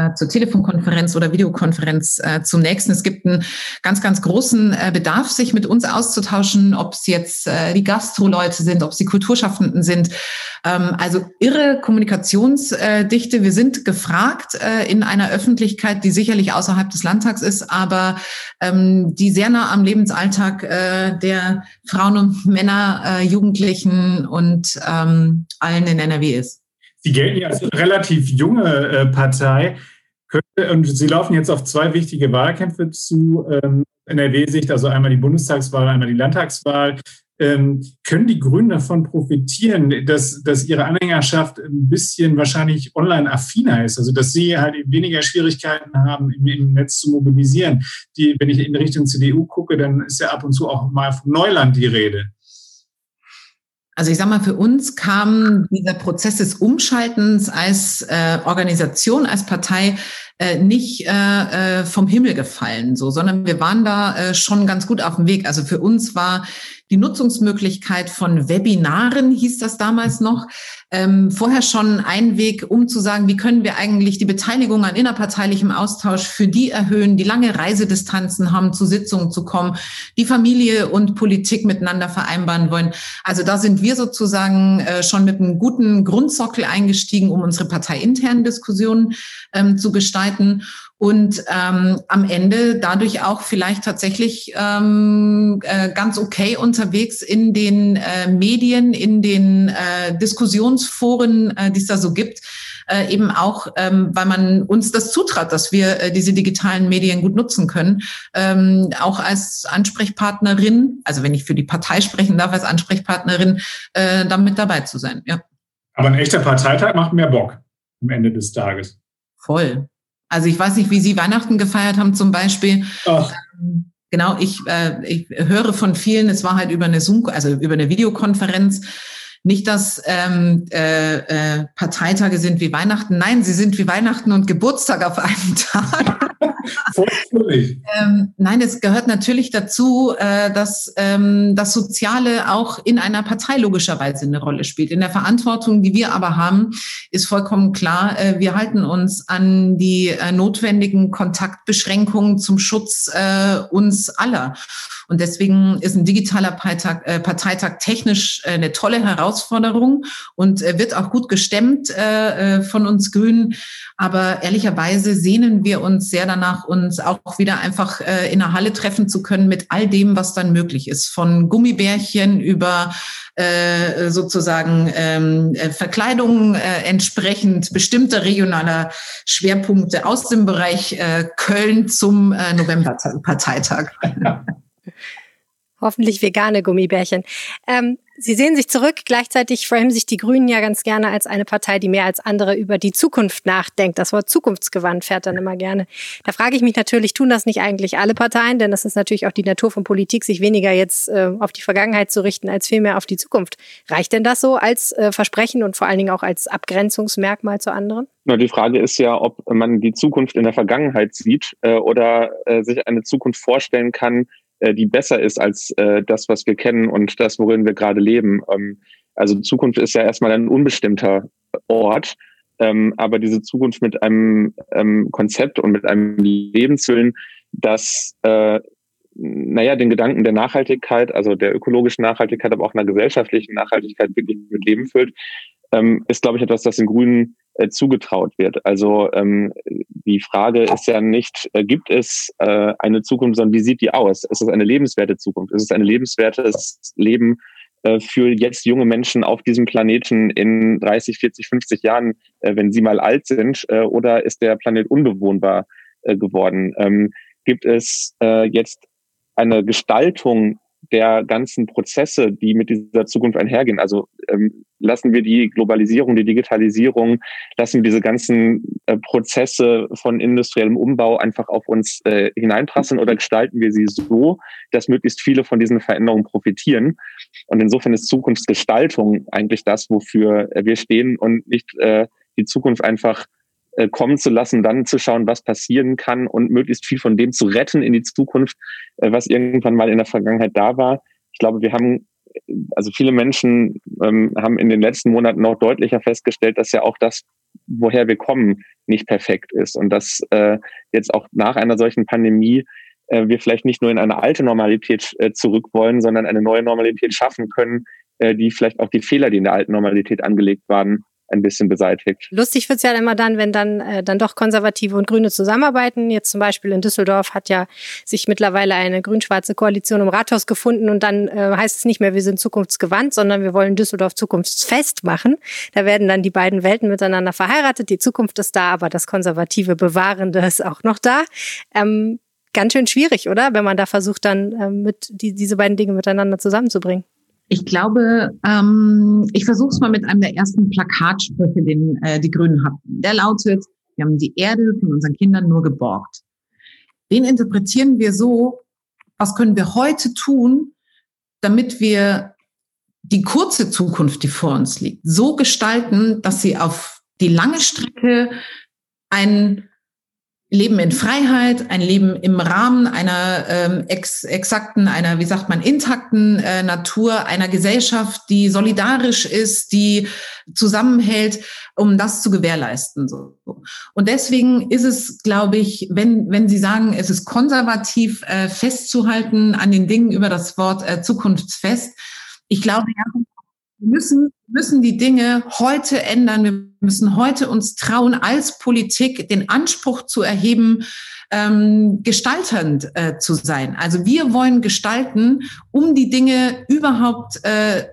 [0.10, 2.92] äh, zur Telefonkonferenz oder Videokonferenz äh, zum nächsten.
[2.92, 3.44] Es gibt einen
[3.82, 8.62] ganz, ganz großen äh, Bedarf, sich mit uns auszutauschen, ob es jetzt äh, die Gastro-Leute
[8.62, 10.10] sind, ob es die Kulturschaffenden sind.
[10.64, 13.42] Ähm, also irre Kommunikationsdichte.
[13.42, 18.18] Wir sind gefragt äh, in einer Öffentlichkeit, die sicherlich außerhalb des Landtags ist, aber
[18.60, 25.48] ähm, die sehr nah am Lebensalltag äh, der Frauen und Männer, äh, Jugendlichen und ähm,
[25.60, 26.61] allen in NRW ist.
[27.02, 29.78] Sie gelten ja als relativ junge äh, Partei.
[30.72, 35.88] Und Sie laufen jetzt auf zwei wichtige Wahlkämpfe zu ähm, NRW-Sicht, also einmal die Bundestagswahl,
[35.88, 36.98] einmal die Landtagswahl.
[37.40, 43.84] Ähm, können die Grünen davon profitieren, dass, dass ihre Anhängerschaft ein bisschen wahrscheinlich online affiner
[43.84, 43.98] ist?
[43.98, 47.84] Also dass sie halt weniger Schwierigkeiten haben, im, im Netz zu mobilisieren.
[48.16, 51.12] Die, wenn ich in Richtung CDU gucke, dann ist ja ab und zu auch mal
[51.12, 52.26] von Neuland die Rede.
[53.96, 59.46] Also ich sage mal, für uns kam dieser Prozess des Umschaltens als äh, Organisation, als
[59.46, 59.98] Partei
[60.40, 64.88] äh, nicht äh, äh, vom Himmel gefallen, so, sondern wir waren da äh, schon ganz
[64.88, 65.46] gut auf dem Weg.
[65.46, 66.48] Also für uns war
[66.90, 70.48] die Nutzungsmöglichkeit von Webinaren, hieß das damals noch,
[70.92, 74.96] ähm, vorher schon ein Weg, um zu sagen, wie können wir eigentlich die Beteiligung an
[74.96, 79.78] innerparteilichem Austausch für die erhöhen, die lange Reisedistanzen haben, zu Sitzungen zu kommen,
[80.18, 82.92] die Familie und Politik miteinander vereinbaren wollen.
[83.24, 88.44] Also da sind wir sozusagen äh, schon mit einem guten Grundsockel eingestiegen, um unsere parteiinternen
[88.44, 89.14] Diskussionen
[89.54, 90.64] ähm, zu gestalten
[91.02, 97.96] und ähm, am Ende dadurch auch vielleicht tatsächlich ähm, äh, ganz okay unterwegs in den
[97.96, 100.16] äh, Medien, in den äh,
[100.82, 102.42] Diskussionsforen, äh, die es da so gibt.
[102.88, 107.22] Äh, eben auch, ähm, weil man uns das zutraut, dass wir äh, diese digitalen Medien
[107.22, 108.02] gut nutzen können,
[108.34, 113.62] ähm, auch als Ansprechpartnerin, also wenn ich für die Partei sprechen darf, als Ansprechpartnerin,
[113.94, 115.22] äh, damit dabei zu sein.
[115.26, 115.42] Ja.
[115.94, 117.60] Aber ein echter Parteitag macht mehr Bock
[118.02, 118.98] am Ende des Tages.
[119.38, 119.88] Voll.
[120.28, 122.86] Also ich weiß nicht, wie Sie Weihnachten gefeiert haben zum Beispiel.
[123.06, 123.32] Ach.
[123.62, 124.60] Ähm, genau, ich,
[125.04, 128.82] ich höre von vielen, es war halt über eine Zoom, also über eine Videokonferenz.
[129.44, 133.18] Nicht, dass ähm, äh, äh, Parteitage sind wie Weihnachten.
[133.18, 136.36] Nein, sie sind wie Weihnachten und Geburtstag auf einem Tag.
[138.00, 143.58] ähm, nein, es gehört natürlich dazu, äh, dass ähm, das Soziale auch in einer Partei
[143.58, 144.92] logischerweise eine Rolle spielt.
[144.92, 146.72] In der Verantwortung, die wir aber haben,
[147.10, 153.58] ist vollkommen klar, äh, wir halten uns an die äh, notwendigen Kontaktbeschränkungen zum Schutz äh,
[153.72, 154.54] uns aller.
[155.12, 160.80] Und deswegen ist ein digitaler Parteitag, äh, Parteitag technisch äh, eine tolle Herausforderung und äh,
[160.80, 163.56] wird auch gut gestemmt äh, äh, von uns Grünen.
[163.98, 168.72] Aber ehrlicherweise sehnen wir uns sehr danach, uns auch wieder einfach äh, in der Halle
[168.72, 171.08] treffen zu können mit all dem, was dann möglich ist.
[171.08, 172.96] Von Gummibärchen über
[173.36, 178.92] äh, sozusagen ähm, äh, Verkleidung äh, entsprechend bestimmter regionaler
[179.26, 183.92] Schwerpunkte aus dem Bereich äh, Köln zum äh, Novemberparteitag.
[185.82, 187.24] Hoffentlich vegane Gummibärchen.
[187.68, 188.98] Ähm, Sie sehen sich zurück.
[189.06, 192.56] Gleichzeitig framen sich die Grünen ja ganz gerne als eine Partei, die mehr als andere
[192.56, 193.98] über die Zukunft nachdenkt.
[193.98, 195.88] Das Wort zukunftsgewandt fährt dann immer gerne.
[196.24, 198.60] Da frage ich mich natürlich, tun das nicht eigentlich alle Parteien?
[198.60, 201.64] Denn das ist natürlich auch die Natur von Politik, sich weniger jetzt äh, auf die
[201.64, 203.58] Vergangenheit zu richten, als vielmehr auf die Zukunft.
[203.90, 207.72] Reicht denn das so als äh, Versprechen und vor allen Dingen auch als Abgrenzungsmerkmal zu
[207.72, 208.08] anderen?
[208.26, 212.30] Na, die Frage ist ja, ob man die Zukunft in der Vergangenheit sieht äh, oder
[212.46, 214.28] äh, sich eine Zukunft vorstellen kann,
[214.62, 218.00] äh, die besser ist als äh, das, was wir kennen und das, worin wir gerade
[218.00, 218.42] leben.
[218.52, 218.82] Ähm,
[219.16, 221.30] also Zukunft ist ja erstmal ein unbestimmter
[221.68, 222.16] Ort,
[222.60, 227.14] ähm, aber diese Zukunft mit einem ähm, Konzept und mit einem Lebenswillen,
[227.52, 228.60] das äh,
[229.14, 234.38] naja, den Gedanken der Nachhaltigkeit, also der ökologischen Nachhaltigkeit, aber auch einer gesellschaftlichen Nachhaltigkeit wirklich
[234.50, 235.14] mit Leben füllt,
[235.72, 238.66] ähm, ist, glaube ich, etwas, das den Grünen äh, zugetraut wird.
[238.66, 243.64] Also ähm, die Frage ist ja nicht, äh, gibt es äh, eine Zukunft, sondern wie
[243.64, 244.24] sieht die aus?
[244.24, 245.54] Ist es eine lebenswerte Zukunft?
[245.54, 247.38] Ist es ein lebenswertes Leben
[247.84, 252.72] äh, für jetzt junge Menschen auf diesem Planeten in 30, 40, 50 Jahren, äh, wenn
[252.72, 253.66] sie mal alt sind?
[253.70, 255.66] Äh, oder ist der Planet unbewohnbar
[256.04, 256.74] geworden?
[256.78, 257.12] Ähm,
[257.46, 258.88] gibt es jetzt
[259.36, 260.58] eine Gestaltung
[260.92, 263.80] der ganzen Prozesse, die mit dieser Zukunft einhergehen.
[263.80, 267.20] Also ähm, lassen wir die Globalisierung, die Digitalisierung,
[267.58, 273.16] lassen wir diese ganzen äh, Prozesse von industriellem Umbau einfach auf uns äh, hineinprasseln oder
[273.16, 274.38] gestalten wir sie so,
[274.72, 276.98] dass möglichst viele von diesen Veränderungen profitieren.
[277.48, 283.26] Und insofern ist Zukunftsgestaltung eigentlich das, wofür wir stehen und nicht äh, die Zukunft einfach
[283.78, 287.32] äh, kommen zu lassen, dann zu schauen, was passieren kann und möglichst viel von dem
[287.32, 288.58] zu retten in die Zukunft,
[288.98, 291.02] äh, was irgendwann mal in der Vergangenheit da war.
[291.32, 292.08] Ich glaube, wir haben,
[292.76, 296.98] also viele Menschen ähm, haben in den letzten Monaten noch deutlicher festgestellt, dass ja auch
[297.00, 297.22] das,
[297.68, 300.58] woher wir kommen, nicht perfekt ist und dass äh,
[300.92, 302.66] jetzt auch nach einer solchen Pandemie
[303.08, 306.64] äh, wir vielleicht nicht nur in eine alte Normalität äh, zurück wollen, sondern eine neue
[306.64, 307.86] Normalität schaffen können,
[308.20, 311.70] äh, die vielleicht auch die Fehler, die in der alten Normalität angelegt waren, ein bisschen
[311.70, 312.28] beseitigt.
[312.32, 316.10] Lustig wird's ja immer dann, wenn dann, äh, dann doch Konservative und Grüne zusammenarbeiten.
[316.12, 317.68] Jetzt zum Beispiel in Düsseldorf hat ja
[318.06, 322.14] sich mittlerweile eine grün-schwarze Koalition im Rathaus gefunden und dann äh, heißt es nicht mehr,
[322.14, 325.38] wir sind zukunftsgewandt, sondern wir wollen Düsseldorf zukunftsfest machen.
[325.74, 327.90] Da werden dann die beiden Welten miteinander verheiratet.
[327.90, 331.24] Die Zukunft ist da, aber das konservative Bewahrende ist auch noch da.
[331.74, 332.20] Ähm,
[332.54, 333.54] ganz schön schwierig, oder?
[333.54, 337.06] Wenn man da versucht, dann ähm, mit die, diese beiden Dinge miteinander zusammenzubringen.
[337.54, 342.32] Ich glaube, ähm, ich versuche es mal mit einem der ersten Plakatsprüche, den äh, die
[342.32, 342.80] Grünen hatten.
[342.86, 343.66] Der lautet,
[343.98, 346.22] wir haben die Erde von unseren Kindern nur geborgt.
[347.12, 348.62] Den interpretieren wir so,
[349.18, 350.76] was können wir heute tun,
[351.42, 352.36] damit wir
[353.04, 358.30] die kurze Zukunft, die vor uns liegt, so gestalten, dass sie auf die lange Strecke
[359.10, 359.68] ein
[360.54, 365.62] Leben in Freiheit, ein Leben im Rahmen einer ähm, ex exakten, einer, wie sagt man,
[365.62, 370.10] intakten äh, Natur, einer Gesellschaft, die solidarisch ist, die
[370.54, 371.40] zusammenhält,
[371.78, 373.08] um das zu gewährleisten.
[373.08, 373.40] So.
[373.94, 379.56] Und deswegen ist es, glaube ich, wenn, wenn Sie sagen, es ist konservativ äh, festzuhalten
[379.56, 381.98] an den Dingen über das Wort äh, zukunftsfest,
[382.50, 383.22] ich glaube, ja,
[383.82, 386.44] wir müssen, müssen die Dinge heute ändern.
[386.44, 390.84] Wir müssen heute uns trauen, als Politik den Anspruch zu erheben,
[391.32, 393.76] ähm, gestaltend äh, zu sein.
[393.76, 395.40] Also wir wollen gestalten,
[395.72, 397.88] um die Dinge überhaupt äh,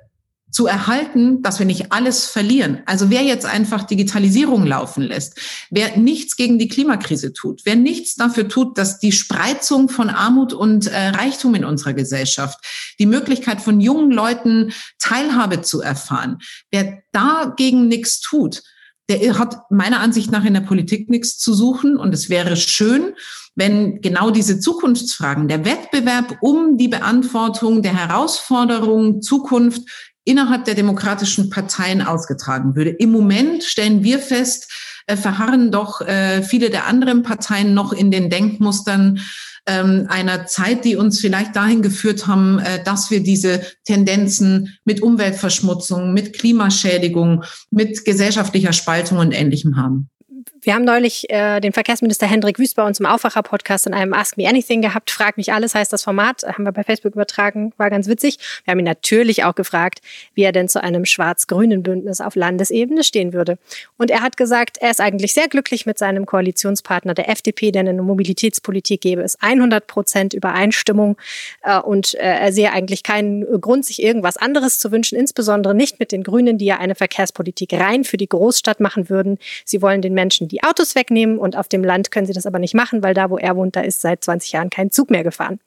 [0.50, 2.80] zu erhalten, dass wir nicht alles verlieren.
[2.86, 5.38] Also wer jetzt einfach Digitalisierung laufen lässt,
[5.70, 10.52] wer nichts gegen die Klimakrise tut, wer nichts dafür tut, dass die Spreizung von Armut
[10.52, 12.58] und äh, Reichtum in unserer Gesellschaft,
[12.98, 16.38] die Möglichkeit von jungen Leuten Teilhabe zu erfahren,
[16.70, 18.62] wer dagegen nichts tut,
[19.08, 21.96] der hat meiner Ansicht nach in der Politik nichts zu suchen.
[21.96, 23.14] Und es wäre schön,
[23.54, 29.82] wenn genau diese Zukunftsfragen, der Wettbewerb um die Beantwortung der Herausforderungen Zukunft
[30.28, 32.90] innerhalb der demokratischen Parteien ausgetragen würde.
[32.90, 34.70] Im Moment stellen wir fest,
[35.06, 39.20] äh, verharren doch äh, viele der anderen Parteien noch in den Denkmustern
[39.66, 45.02] ähm, einer Zeit, die uns vielleicht dahin geführt haben, äh, dass wir diese Tendenzen mit
[45.02, 50.10] Umweltverschmutzung, mit Klimaschädigung, mit gesellschaftlicher Spaltung und Ähnlichem haben.
[50.68, 54.36] Wir haben neulich äh, den Verkehrsminister Hendrik Wüst bei uns im Aufwacher-Podcast in einem Ask
[54.36, 55.10] Me Anything gehabt.
[55.10, 58.38] Frag mich alles heißt das Format, haben wir bei Facebook übertragen, war ganz witzig.
[58.64, 60.00] Wir haben ihn natürlich auch gefragt,
[60.34, 63.56] wie er denn zu einem schwarz-grünen Bündnis auf Landesebene stehen würde.
[63.96, 67.86] Und er hat gesagt, er ist eigentlich sehr glücklich mit seinem Koalitionspartner der FDP, denn
[67.86, 71.16] in der Mobilitätspolitik gäbe es 100 Prozent Übereinstimmung
[71.62, 75.98] äh, und äh, er sehe eigentlich keinen Grund, sich irgendwas anderes zu wünschen, insbesondere nicht
[75.98, 79.38] mit den Grünen, die ja eine Verkehrspolitik rein für die Großstadt machen würden.
[79.64, 82.58] Sie wollen den Menschen die Autos wegnehmen und auf dem Land können sie das aber
[82.58, 85.24] nicht machen, weil da, wo er wohnt, da ist seit 20 Jahren kein Zug mehr
[85.24, 85.60] gefahren.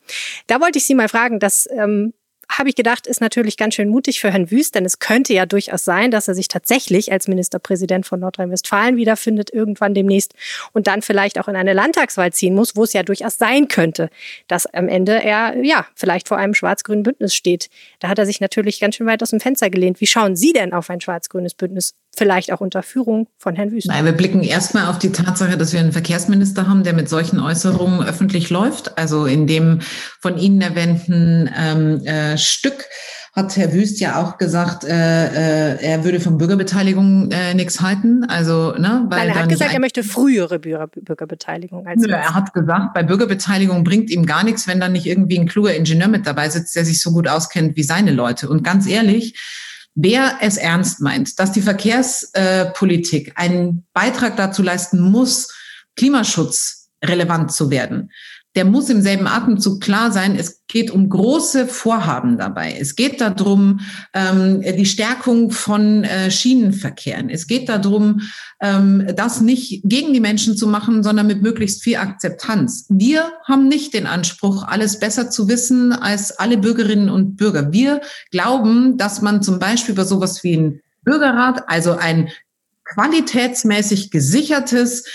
[0.48, 2.14] Da wollte ich Sie mal fragen, dass ähm,
[2.58, 5.46] habe ich gedacht, ist natürlich ganz schön mutig für Herrn Wüst, denn es könnte ja
[5.46, 10.34] durchaus sein, dass er sich tatsächlich als Ministerpräsident von Nordrhein-Westfalen wiederfindet, irgendwann demnächst
[10.74, 14.10] und dann vielleicht auch in eine Landtagswahl ziehen muss, wo es ja durchaus sein könnte,
[14.48, 17.70] dass am Ende er, ja, vielleicht vor einem schwarz-grünen Bündnis steht.
[18.00, 20.02] Da hat er sich natürlich ganz schön weit aus dem Fenster gelehnt.
[20.02, 21.94] Wie schauen Sie denn auf ein schwarz-grünes Bündnis?
[22.16, 23.88] Vielleicht auch unter Führung von Herrn Wüst.
[23.88, 27.40] Nein, wir blicken erstmal auf die Tatsache, dass wir einen Verkehrsminister haben, der mit solchen
[27.40, 28.98] Äußerungen öffentlich läuft.
[28.98, 29.80] Also in dem
[30.20, 32.86] von Ihnen erwähnten ähm, äh, Stück
[33.34, 38.26] hat Herr Wüst ja auch gesagt, äh, äh, er würde von Bürgerbeteiligung äh, nichts halten.
[38.26, 41.88] Also, ne, weil Nein, er hat gesagt, er möchte frühere Bürger, Bürgerbeteiligung.
[41.88, 45.40] Als ja, er hat gesagt, bei Bürgerbeteiligung bringt ihm gar nichts, wenn dann nicht irgendwie
[45.40, 48.50] ein kluger Ingenieur mit dabei sitzt, der sich so gut auskennt wie seine Leute.
[48.50, 49.40] Und ganz ehrlich,
[49.96, 55.54] wer es ernst meint, dass die Verkehrspolitik einen Beitrag dazu leisten muss,
[55.96, 58.12] Klimaschutz relevant zu werden,
[58.56, 62.76] der muss im selben Atemzug klar sein, es geht um große Vorhaben dabei.
[62.78, 63.80] Es geht darum,
[64.14, 67.30] ähm, die Stärkung von äh, Schienenverkehren.
[67.30, 68.22] Es geht darum,
[68.62, 72.88] ähm, das nicht gegen die Menschen zu machen, sondern mit möglichst viel Akzeptanz.
[72.90, 77.72] Wir haben nicht den Anspruch, alles besser zu wissen als alle Bürgerinnen und Bürger.
[77.72, 82.30] Wir glauben, dass man zum Beispiel über sowas wie ein Bürgerrat, also ein
[82.84, 85.06] qualitätsmäßig gesichertes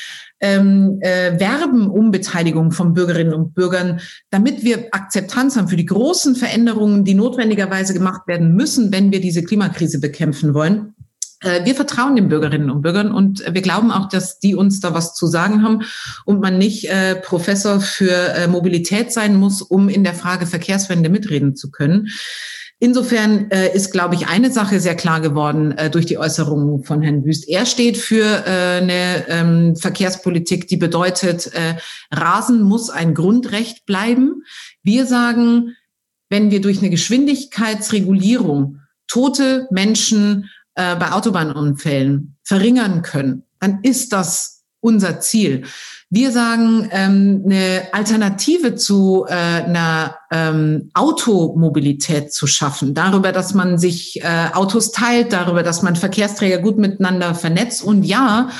[0.40, 5.87] ähm, äh, werben um Beteiligung von Bürgerinnen und Bürgern, damit wir Akzeptanz haben für die
[5.87, 10.94] großen Veränderungen, die notwendigerweise gemacht werden müssen, wenn wir diese Klimakrise bekämpfen wollen.
[11.40, 14.94] Äh, wir vertrauen den Bürgerinnen und Bürgern und wir glauben auch, dass die uns da
[14.94, 15.83] was zu sagen haben
[16.25, 21.09] und man nicht äh, Professor für äh, Mobilität sein muss, um in der Frage Verkehrswende
[21.09, 22.09] mitreden zu können.
[22.79, 27.01] Insofern äh, ist, glaube ich, eine Sache sehr klar geworden äh, durch die Äußerungen von
[27.01, 27.49] Herrn Wüst.
[27.49, 31.77] Er steht für äh, eine ähm, Verkehrspolitik, die bedeutet, äh,
[32.12, 34.43] Rasen muss ein Grundrecht bleiben.
[34.83, 35.75] Wir sagen,
[36.29, 44.65] wenn wir durch eine Geschwindigkeitsregulierung tote Menschen äh, bei Autobahnunfällen verringern können, dann ist das
[44.81, 45.65] unser Ziel.
[46.09, 53.77] Wir sagen, ähm, eine Alternative zu äh, einer ähm, Automobilität zu schaffen, darüber, dass man
[53.77, 58.51] sich äh, Autos teilt, darüber, dass man Verkehrsträger gut miteinander vernetzt und ja,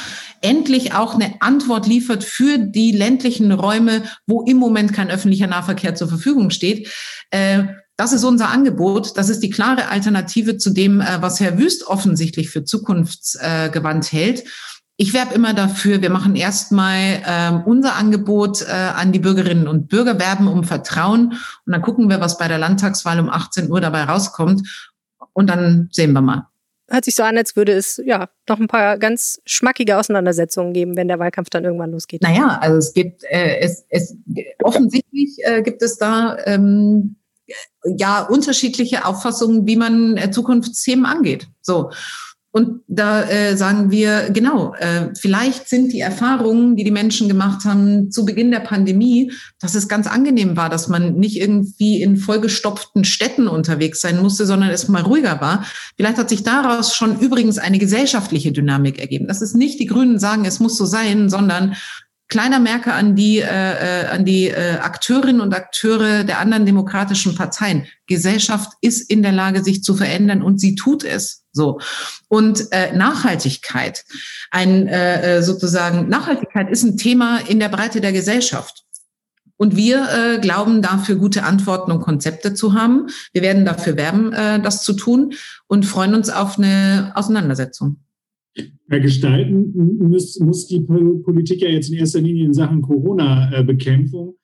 [0.41, 5.95] endlich auch eine Antwort liefert für die ländlichen Räume, wo im Moment kein öffentlicher Nahverkehr
[5.95, 6.93] zur Verfügung steht.
[7.31, 7.65] Äh,
[7.97, 9.17] das ist unser Angebot.
[9.17, 14.45] Das ist die klare Alternative zu dem, äh, was Herr Wüst offensichtlich für zukunftsgewandt hält.
[14.99, 19.89] Ich werbe immer dafür, wir machen erstmal ähm, unser Angebot äh, an die Bürgerinnen und
[19.89, 21.33] Bürger, werben um Vertrauen
[21.67, 24.89] und dann gucken wir, was bei der Landtagswahl um 18 Uhr dabei rauskommt
[25.35, 26.49] und dann sehen wir mal.
[26.89, 30.97] Hört sich so an, als würde es ja noch ein paar ganz schmackige Auseinandersetzungen geben,
[30.97, 32.23] wenn der Wahlkampf dann irgendwann losgeht.
[32.23, 34.17] Naja, also es gibt, äh, es, es
[34.63, 37.17] offensichtlich äh, gibt es da ähm,
[37.85, 41.49] ja unterschiedliche Auffassungen, wie man äh, Zukunftsthemen angeht.
[41.61, 41.91] So.
[42.57, 47.67] Und da äh, sagen wir, genau, äh, vielleicht sind die Erfahrungen, die die Menschen gemacht
[47.67, 52.17] haben zu Beginn der Pandemie, dass es ganz angenehm war, dass man nicht irgendwie in
[52.17, 55.67] vollgestopften Städten unterwegs sein musste, sondern es mal ruhiger war.
[55.99, 59.29] Vielleicht hat sich daraus schon übrigens eine gesellschaftliche Dynamik ergeben.
[59.29, 61.77] Das ist nicht die Grünen sagen, es muss so sein, sondern
[62.29, 67.35] kleiner Merker an die, äh, äh, an die äh, Akteurinnen und Akteure der anderen demokratischen
[67.35, 67.87] Parteien.
[68.07, 71.81] Gesellschaft ist in der Lage, sich zu verändern und sie tut es so.
[72.29, 74.05] Und äh, Nachhaltigkeit,
[74.51, 78.83] ein äh, äh sozusagen Nachhaltigkeit ist ein Thema in der Breite der Gesellschaft.
[79.59, 83.07] Und wir äh, glauben dafür gute Antworten und Konzepte zu haben.
[83.33, 85.33] Wir werden dafür werben, äh, das zu tun
[85.67, 87.97] und freuen uns auf eine Auseinandersetzung
[88.89, 94.37] gestalten muss, muss die Politik ja jetzt in erster Linie in Sachen Corona-Bekämpfung.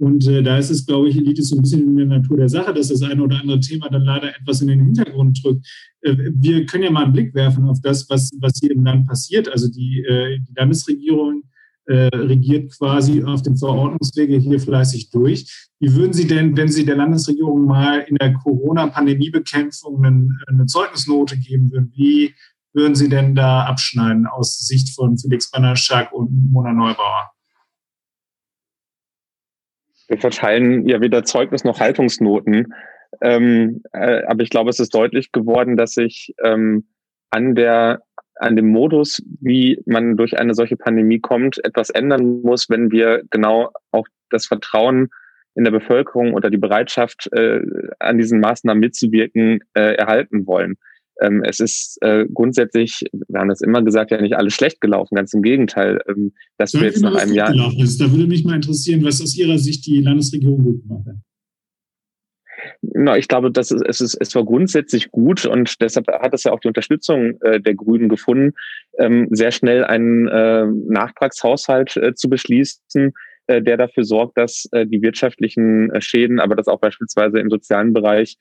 [0.00, 2.38] Und äh, da ist es, glaube ich, liegt es so ein bisschen in der Natur
[2.38, 5.66] der Sache, dass das eine oder andere Thema dann leider etwas in den Hintergrund drückt.
[6.00, 9.06] Äh, wir können ja mal einen Blick werfen auf das, was, was hier im Land
[9.06, 9.50] passiert.
[9.50, 11.42] Also die, äh, die Landesregierung
[11.84, 15.68] äh, regiert quasi auf dem Verordnungswege hier fleißig durch.
[15.80, 21.70] Wie würden Sie denn, wenn Sie der Landesregierung mal in der Corona-Pandemiebekämpfung eine Zeugnisnote geben
[21.72, 22.32] würden, wie
[22.72, 27.30] würden Sie denn da abschneiden aus Sicht von Felix Banaschak und Mona Neubauer?
[30.08, 32.74] Wir verteilen ja weder Zeugnis noch Haltungsnoten.
[33.20, 36.88] Ähm, äh, aber ich glaube, es ist deutlich geworden, dass sich ähm,
[37.30, 37.54] an
[38.36, 43.22] an dem Modus, wie man durch eine solche Pandemie kommt, etwas ändern muss, wenn wir
[43.30, 45.10] genau auch das Vertrauen
[45.54, 47.60] in der Bevölkerung oder die Bereitschaft, äh,
[47.98, 50.78] an diesen Maßnahmen mitzuwirken, äh, erhalten wollen
[51.20, 55.14] ähm, es ist äh, grundsätzlich, wir haben das immer gesagt, ja nicht alles schlecht gelaufen,
[55.14, 56.00] ganz im Gegenteil.
[56.08, 57.54] Ähm, dass wir jetzt nach einem Jahr.
[57.78, 58.00] Ist.
[58.00, 61.16] Da würde mich mal interessieren, was aus Ihrer Sicht die Landesregierung gut gemacht hat.
[62.82, 66.44] Na, ich glaube, das ist, es, ist, es war grundsätzlich gut und deshalb hat es
[66.44, 68.52] ja auch die Unterstützung äh, der Grünen gefunden,
[68.98, 73.12] ähm, sehr schnell einen äh, Nachtragshaushalt äh, zu beschließen,
[73.46, 77.50] äh, der dafür sorgt, dass äh, die wirtschaftlichen äh, Schäden, aber das auch beispielsweise im
[77.50, 78.36] sozialen Bereich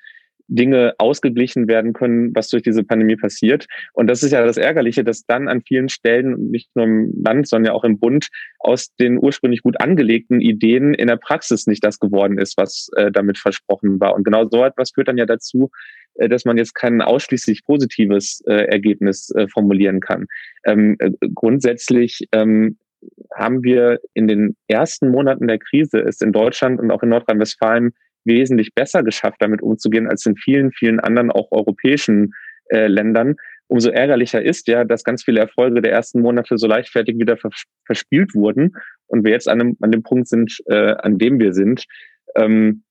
[0.50, 3.68] Dinge ausgeglichen werden können, was durch diese Pandemie passiert.
[3.94, 7.48] Und das ist ja das Ärgerliche, dass dann an vielen Stellen, nicht nur im Land,
[7.48, 8.28] sondern ja auch im Bund,
[8.60, 13.12] aus den ursprünglich gut angelegten Ideen in der Praxis nicht das geworden ist, was äh,
[13.12, 14.16] damit versprochen war.
[14.16, 15.70] Und genau so etwas führt dann ja dazu,
[16.16, 20.26] äh, dass man jetzt kein ausschließlich positives äh, Ergebnis äh, formulieren kann.
[20.66, 22.78] Ähm, äh, grundsätzlich ähm,
[23.36, 27.94] haben wir in den ersten Monaten der Krise ist in Deutschland und auch in Nordrhein-Westfalen
[28.30, 32.34] wesentlich besser geschafft, damit umzugehen, als in vielen, vielen anderen auch europäischen
[32.70, 33.36] äh, Ländern.
[33.68, 37.64] Umso ärgerlicher ist ja, dass ganz viele Erfolge der ersten Monate so leichtfertig wieder vers
[37.86, 38.76] verspielt wurden
[39.08, 41.86] und wir jetzt an dem, an dem Punkt sind, äh, an dem wir sind.
[42.36, 42.84] Ähm,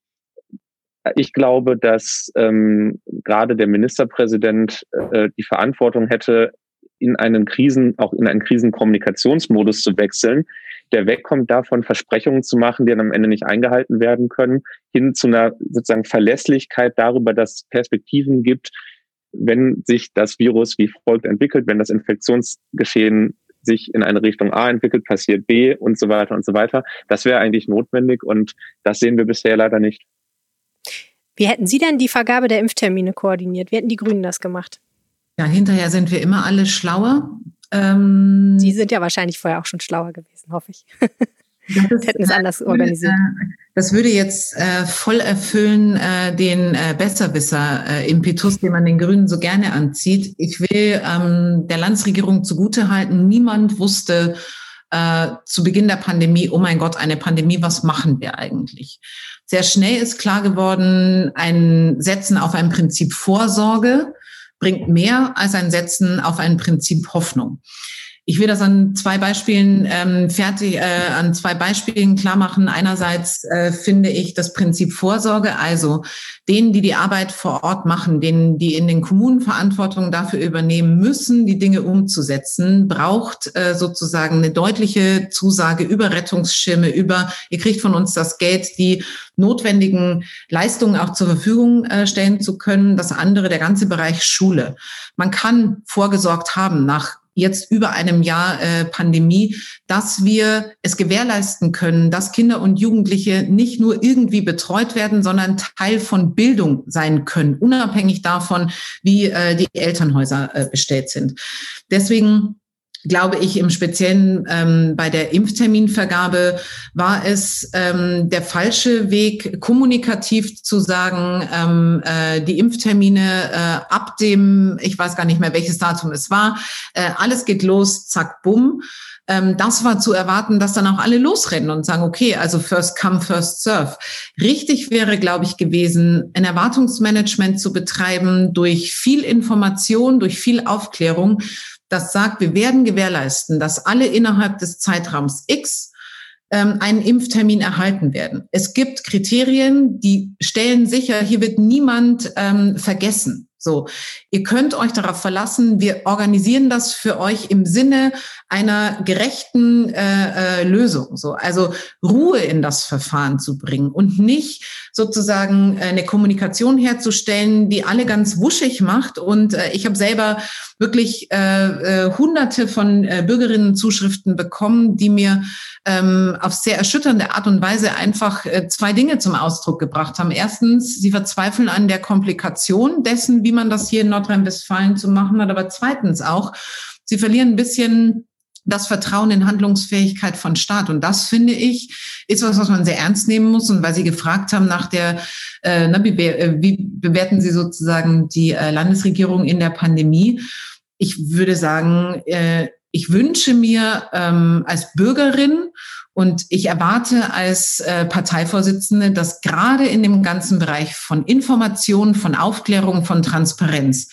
[1.15, 6.51] ich glaube, dass ähm, gerade der Ministerpräsident äh, die Verantwortung hätte,
[6.99, 10.45] in einen Krisen, auch in einen Krisenkommunikationsmodus zu wechseln,
[10.91, 15.13] der wegkommt davon, Versprechungen zu machen, die dann am Ende nicht eingehalten werden können, hin
[15.13, 18.71] zu einer sozusagen Verlässlichkeit darüber, dass es Perspektiven gibt,
[19.31, 24.69] wenn sich das Virus wie folgt entwickelt, wenn das Infektionsgeschehen sich in eine Richtung A
[24.69, 26.83] entwickelt, passiert B und so weiter und so weiter.
[27.07, 30.03] Das wäre eigentlich notwendig und das sehen wir bisher leider nicht.
[31.35, 33.71] Wie hätten Sie denn die Vergabe der Impftermine koordiniert?
[33.71, 34.81] Wie hätten die Grünen das gemacht?
[35.39, 37.29] Ja, hinterher sind wir immer alle schlauer.
[37.71, 40.85] Ähm, Sie sind ja wahrscheinlich vorher auch schon schlauer gewesen, hoffe ich.
[40.99, 41.07] Das
[42.05, 43.13] hätten es anders organisiert.
[43.13, 48.97] Äh, das würde jetzt äh, voll erfüllen äh, den äh, Besserwisser-Impetus, äh, den man den
[48.97, 50.35] Grünen so gerne anzieht.
[50.37, 54.35] Ich will ähm, der Landesregierung zugutehalten, niemand wusste
[54.91, 58.99] äh, zu Beginn der Pandemie, oh mein Gott, eine Pandemie, was machen wir eigentlich?
[59.45, 64.13] Sehr schnell ist klar geworden, ein Setzen auf ein Prinzip Vorsorge
[64.59, 67.61] bringt mehr als ein Setzen auf ein Prinzip Hoffnung.
[68.29, 70.83] Ich will das an zwei Beispielen ähm, fertig, äh,
[71.17, 72.67] an zwei Beispielen klar machen.
[72.67, 76.03] Einerseits äh, finde ich das Prinzip Vorsorge, also
[76.47, 80.99] denen, die die Arbeit vor Ort machen, denen, die in den Kommunen Verantwortung dafür übernehmen
[80.99, 87.81] müssen, die Dinge umzusetzen, braucht äh, sozusagen eine deutliche Zusage über Rettungsschirme, über, ihr kriegt
[87.81, 89.03] von uns das Geld, die
[89.37, 92.95] notwendigen Leistungen auch zur Verfügung äh, stellen zu können.
[92.95, 94.75] Das andere, der ganze Bereich Schule.
[95.17, 99.55] Man kann vorgesorgt haben nach jetzt über einem Jahr äh, Pandemie,
[99.87, 105.57] dass wir es gewährleisten können, dass Kinder und Jugendliche nicht nur irgendwie betreut werden, sondern
[105.57, 108.71] Teil von Bildung sein können, unabhängig davon,
[109.01, 111.39] wie äh, die Elternhäuser äh, bestellt sind.
[111.89, 112.58] Deswegen
[113.05, 116.59] glaube ich, im Speziellen ähm, bei der Impfterminvergabe
[116.93, 124.17] war es ähm, der falsche Weg, kommunikativ zu sagen, ähm, äh, die Impftermine äh, ab
[124.17, 126.57] dem, ich weiß gar nicht mehr, welches Datum es war,
[126.93, 128.81] äh, alles geht los, zack, bumm.
[129.29, 132.99] Ähm, das war zu erwarten, dass dann auch alle losrennen und sagen, okay, also first
[132.99, 133.95] come, first serve.
[134.41, 141.41] Richtig wäre, glaube ich, gewesen, ein Erwartungsmanagement zu betreiben durch viel Information, durch viel Aufklärung,
[141.89, 145.91] das sagt, wir werden gewährleisten, dass alle innerhalb des Zeitraums X
[146.51, 148.47] ähm, einen Impftermin erhalten werden.
[148.51, 153.47] Es gibt Kriterien, die stellen sicher, hier wird niemand ähm, vergessen.
[153.57, 153.87] So,
[154.31, 158.13] ihr könnt euch darauf verlassen, wir organisieren das für euch im Sinne
[158.49, 161.15] einer gerechten äh, äh, Lösung.
[161.17, 161.73] So, also
[162.03, 168.37] Ruhe in das Verfahren zu bringen und nicht sozusagen eine Kommunikation herzustellen, die alle ganz
[168.37, 169.19] wuschig macht.
[169.19, 170.37] Und äh, ich habe selber
[170.79, 175.43] wirklich äh, äh, hunderte von äh, Bürgerinnen-Zuschriften bekommen, die mir
[175.85, 180.31] ähm, auf sehr erschütternde Art und Weise einfach äh, zwei Dinge zum Ausdruck gebracht haben.
[180.31, 185.39] Erstens, sie verzweifeln an der Komplikation dessen, wie man das hier in Nordrhein-Westfalen zu machen
[185.39, 185.51] hat.
[185.51, 186.53] Aber zweitens auch,
[187.05, 188.25] sie verlieren ein bisschen
[188.69, 190.89] das Vertrauen in Handlungsfähigkeit von Staat.
[190.89, 193.69] Und das finde ich, ist was, was man sehr ernst nehmen muss.
[193.69, 195.19] Und weil Sie gefragt haben nach der,
[195.61, 200.41] äh, na, wie, äh, wie bewerten Sie sozusagen die äh, Landesregierung in der Pandemie?
[200.97, 205.69] Ich würde sagen, äh, ich wünsche mir ähm, als Bürgerin
[206.13, 212.35] und ich erwarte als äh, Parteivorsitzende, dass gerade in dem ganzen Bereich von Information, von
[212.35, 214.09] Aufklärung, von Transparenz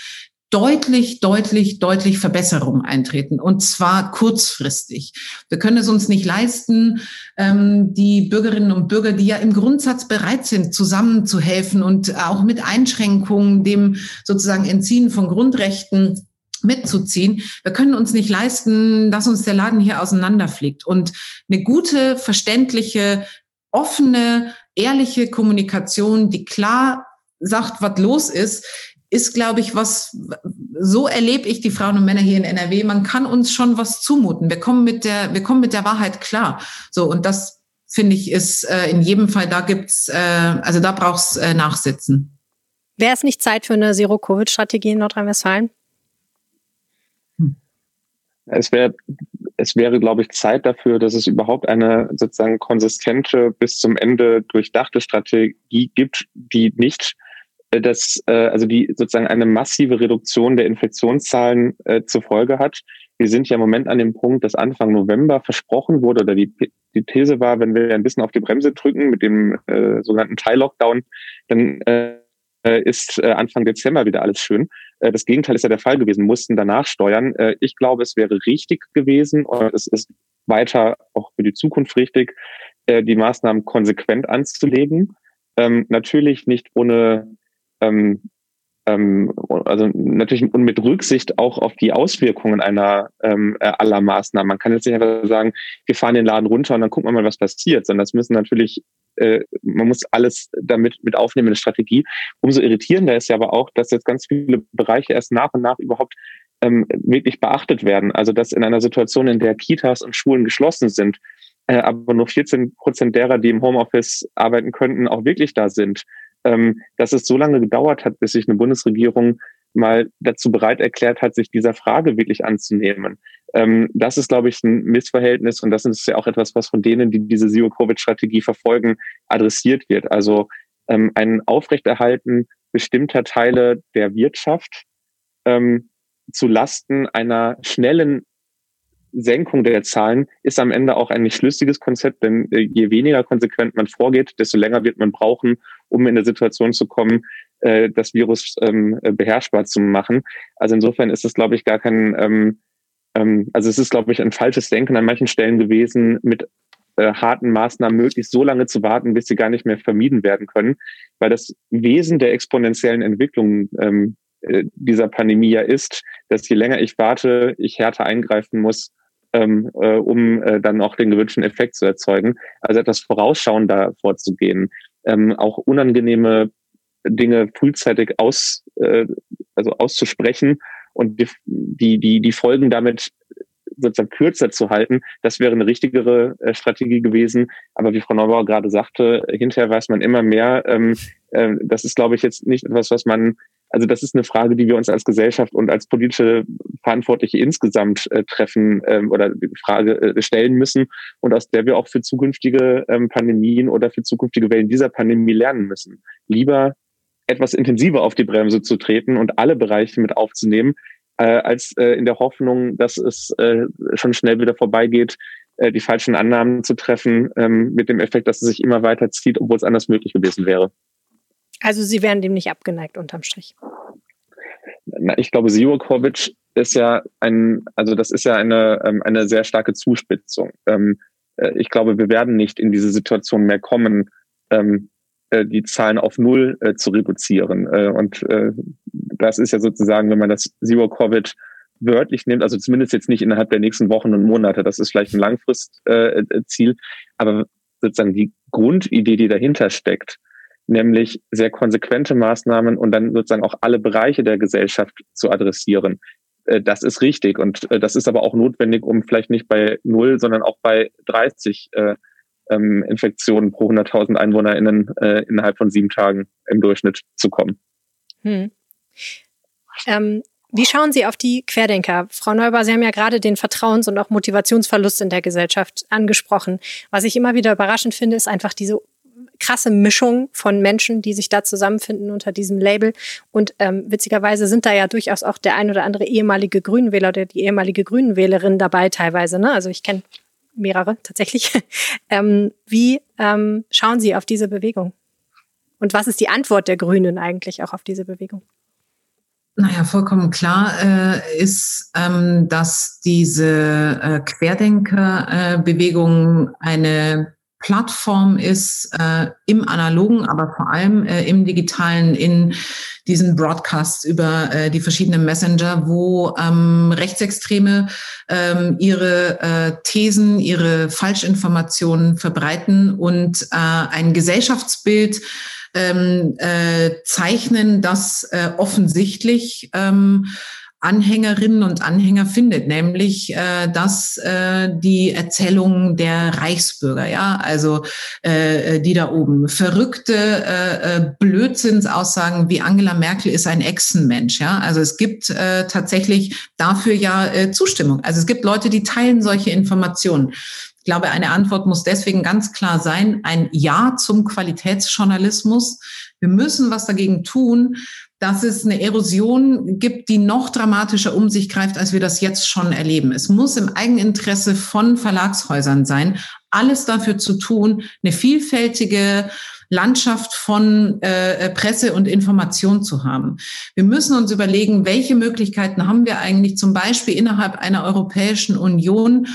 [0.51, 5.13] deutlich, deutlich, deutlich Verbesserungen eintreten und zwar kurzfristig.
[5.49, 7.01] Wir können es uns nicht leisten,
[7.37, 12.65] ähm, die Bürgerinnen und Bürger, die ja im Grundsatz bereit sind, zusammenzuhelfen und auch mit
[12.65, 16.27] Einschränkungen, dem sozusagen Entziehen von Grundrechten
[16.63, 17.43] mitzuziehen.
[17.63, 20.87] Wir können uns nicht leisten, dass uns der Laden hier auseinanderfliegt.
[20.87, 21.13] Und
[21.51, 23.27] eine gute, verständliche,
[23.73, 27.07] offene, ehrliche Kommunikation, die klar
[27.41, 28.65] sagt, was los ist,
[29.11, 30.17] ist, glaube ich, was,
[30.81, 32.85] so erlebe ich die Frauen und Männer hier in NRW.
[32.85, 34.51] Man kann uns schon was zumuten.
[34.51, 36.61] Wir kommen mit der, wir kommen mit der Wahrheit klar.
[36.91, 40.93] So, und das finde ich ist äh, in jedem Fall, da gibt's, äh, also da
[40.93, 42.37] brauchst äh, Nachsitzen.
[42.97, 45.71] Wäre es nicht Zeit für eine Zero-Covid-Strategie in Nordrhein-Westfalen?
[48.47, 48.95] Es wäre,
[49.57, 54.43] es wäre, glaube ich, Zeit dafür, dass es überhaupt eine sozusagen konsistente, bis zum Ende
[54.43, 57.17] durchdachte Strategie gibt, die nicht
[57.71, 62.81] äh, das, äh, also die sozusagen eine massive Reduktion der Infektionszahlen äh, zur Folge hat.
[63.19, 66.53] Wir sind ja im Moment an dem Punkt, dass Anfang November versprochen wurde oder die,
[66.95, 70.37] die These war, wenn wir ein bisschen auf die Bremse drücken mit dem äh, sogenannten
[70.37, 71.03] Teil-Lockdown,
[71.49, 71.81] dann
[72.67, 74.69] äh, ist äh, Anfang Dezember wieder alles schön.
[75.01, 77.35] Äh, das Gegenteil ist ja der Fall gewesen, mussten danach steuern.
[77.37, 80.11] Äh, ich glaube, es wäre richtig gewesen und es ist
[80.47, 82.35] weiter auch für die Zukunft richtig,
[82.87, 85.17] äh, die Maßnahmen konsequent anzulegen.
[85.57, 87.37] Ähm, natürlich nicht ohne,
[87.81, 88.23] ähm,
[88.87, 89.33] ähm,
[89.65, 94.49] also natürlich und mit Rücksicht auch auf die Auswirkungen einer ähm, äh, aller Maßnahmen.
[94.49, 95.53] Man kann jetzt nicht einfach sagen,
[95.87, 98.35] wir fahren den Laden runter und dann gucken wir mal, was passiert, sondern das müssen
[98.35, 98.83] natürlich
[99.17, 102.05] äh, man muss alles damit mit aufnehmen in der Strategie.
[102.41, 105.79] Umso irritierender ist ja aber auch, dass jetzt ganz viele Bereiche erst nach und nach
[105.79, 106.15] überhaupt
[106.61, 108.13] ähm, wirklich beachtet werden.
[108.13, 111.19] Also dass in einer Situation, in der Kitas und Schulen geschlossen sind,
[111.67, 116.03] äh, aber nur 14 Prozent derer, die im Homeoffice arbeiten könnten, auch wirklich da sind.
[116.47, 119.41] Ähm, dass es so lange gedauert hat, bis sich eine Bundesregierung
[119.75, 123.19] mal dazu bereit erklärt hat, sich dieser Frage wirklich anzunehmen.
[123.55, 126.83] Ähm, das ist, glaube ich, ein Missverhältnis und das ist ja auch etwas, was von
[126.83, 128.97] denen, die diese Zero-Covid-Strategie verfolgen,
[129.29, 130.11] adressiert wird.
[130.11, 130.49] Also
[130.89, 134.85] ähm, ein Aufrechterhalten bestimmter Teile der Wirtschaft
[135.45, 135.91] ähm,
[136.33, 138.25] zu Lasten einer schnellen
[139.17, 143.25] Senkung der Zahlen ist am Ende auch ein nicht schlüssiges Konzept, denn äh, je weniger
[143.25, 145.57] konsequent man vorgeht, desto länger wird man brauchen,
[145.89, 147.25] um in eine Situation zu kommen,
[147.61, 150.23] äh, das Virus ähm, beherrschbar zu machen.
[150.57, 152.61] Also insofern ist es, glaube ich, gar kein, ähm,
[153.15, 156.47] ähm, also es ist, glaube ich, ein falsches Denken an manchen Stellen gewesen, mit
[156.97, 160.47] äh, harten Maßnahmen möglichst so lange zu warten, bis sie gar nicht mehr vermieden werden
[160.47, 160.77] können,
[161.19, 163.69] weil das Wesen der exponentiellen Entwicklung
[164.43, 168.93] äh, dieser Pandemie ja ist, dass je länger ich warte, ich härter eingreifen muss,
[169.37, 172.35] ähm, äh, um äh, dann auch den gewünschten Effekt zu erzeugen.
[172.61, 174.71] Also etwas vorausschauender vorzugehen,
[175.05, 176.51] ähm, auch unangenehme
[177.09, 179.07] Dinge frühzeitig aus, äh,
[179.55, 180.59] also auszusprechen
[180.93, 183.09] und die, die, die, Folgen damit
[183.77, 187.49] sozusagen kürzer zu halten, das wäre eine richtigere äh, Strategie gewesen.
[187.75, 190.65] Aber wie Frau Neubauer gerade sagte, hinterher weiß man immer mehr.
[190.67, 190.97] Ähm,
[191.31, 193.37] äh, das ist, glaube ich, jetzt nicht etwas, was man,
[193.71, 196.45] also das ist eine Frage, die wir uns als Gesellschaft und als politische
[196.83, 200.87] Verantwortliche insgesamt äh, treffen ähm, oder die Frage äh, stellen müssen
[201.21, 205.33] und aus der wir auch für zukünftige ähm, Pandemien oder für zukünftige Wellen dieser Pandemie
[205.33, 206.03] lernen müssen.
[206.29, 206.75] Lieber
[207.27, 210.75] etwas intensiver auf die Bremse zu treten und alle Bereiche mit aufzunehmen,
[211.19, 213.65] äh, als äh, in der Hoffnung, dass es äh,
[213.95, 215.17] schon schnell wieder vorbeigeht,
[215.57, 219.11] äh, die falschen Annahmen zu treffen, ähm, mit dem Effekt, dass es sich immer weiter
[219.11, 220.71] zieht, obwohl es anders möglich gewesen wäre.
[221.67, 223.57] Also Sie wären dem nicht abgeneigt unterm Strich.
[225.17, 229.73] Ich glaube, Zero-Covid ist ja ein, also das ist ja eine, ähm, eine sehr starke
[229.73, 230.53] Zuspitzung.
[230.67, 231.01] Ähm,
[231.35, 234.11] äh, ich glaube, wir werden nicht in diese Situation mehr kommen,
[234.51, 234.91] ähm,
[235.31, 237.67] äh, die Zahlen auf Null äh, zu reduzieren.
[237.67, 238.25] Und
[238.93, 241.35] das ist ja sozusagen, wenn man das Zero-Covid
[241.81, 245.15] wörtlich nimmt, also zumindest jetzt nicht innerhalb der nächsten Wochen und Monate, das ist vielleicht
[245.15, 246.77] ein Langfristziel,
[247.19, 247.47] aber
[247.81, 250.21] sozusagen die Grundidee, die dahinter steckt,
[250.67, 256.01] nämlich sehr konsequente Maßnahmen und dann sozusagen auch alle Bereiche der Gesellschaft zu adressieren.
[256.47, 259.79] Äh, das ist richtig und äh, das ist aber auch notwendig, um vielleicht nicht bei
[259.85, 261.95] null, sondern auch bei 30 äh,
[262.51, 264.89] ähm, Infektionen pro 100.000 EinwohnerInnen
[265.29, 267.59] innerhalb von sieben Tagen im Durchschnitt zu kommen.
[268.23, 268.53] Hm.
[269.89, 272.07] Ähm, wie schauen Sie auf die Querdenker?
[272.11, 276.61] Frau Neuber, Sie haben ja gerade den Vertrauens- und auch Motivationsverlust in der Gesellschaft angesprochen.
[276.93, 278.79] Was ich immer wieder überraschend finde, ist einfach diese
[279.39, 282.93] krasse Mischung von Menschen, die sich da zusammenfinden unter diesem Label.
[283.33, 287.27] Und ähm, witzigerweise sind da ja durchaus auch der ein oder andere ehemalige Grünenwähler oder
[287.27, 289.39] die ehemalige Grünenwählerin dabei teilweise.
[289.39, 289.53] Ne?
[289.53, 290.03] Also ich kenne
[290.55, 291.53] mehrere tatsächlich.
[292.11, 294.93] ähm, wie ähm, schauen Sie auf diese Bewegung?
[295.79, 298.43] Und was ist die Antwort der Grünen eigentlich auch auf diese Bewegung?
[299.59, 309.29] Naja, vollkommen klar äh, ist, ähm, dass diese äh, Querdenker-Bewegung äh, eine Plattform ist äh,
[309.47, 312.55] im analogen, aber vor allem äh, im digitalen, in
[313.07, 317.89] diesen Broadcasts über äh, die verschiedenen Messenger, wo ähm, Rechtsextreme
[318.29, 325.21] ähm, ihre äh, Thesen, ihre Falschinformationen verbreiten und äh, ein Gesellschaftsbild
[325.75, 330.27] ähm, äh, zeichnen, das äh, offensichtlich ähm,
[330.81, 337.85] Anhängerinnen und Anhänger findet, nämlich äh, dass äh, die Erzählung der Reichsbürger, ja, also
[338.23, 344.59] äh, die da oben verrückte äh, äh, Blödsinnsaussagen wie Angela Merkel ist ein Echsenmensch, ja,
[344.59, 348.01] also es gibt äh, tatsächlich dafür ja äh, Zustimmung.
[348.05, 350.33] Also es gibt Leute, die teilen solche Informationen.
[350.33, 355.81] Ich glaube, eine Antwort muss deswegen ganz klar sein, ein Ja zum Qualitätsjournalismus.
[356.21, 357.77] Wir müssen was dagegen tun,
[358.19, 362.49] dass es eine Erosion gibt, die noch dramatischer um sich greift, als wir das jetzt
[362.49, 363.13] schon erleben.
[363.13, 366.19] Es muss im Eigeninteresse von Verlagshäusern sein,
[366.51, 369.31] alles dafür zu tun, eine vielfältige
[369.69, 373.37] Landschaft von äh, Presse und Information zu haben.
[373.75, 379.27] Wir müssen uns überlegen, welche Möglichkeiten haben wir eigentlich zum Beispiel innerhalb einer Europäischen Union,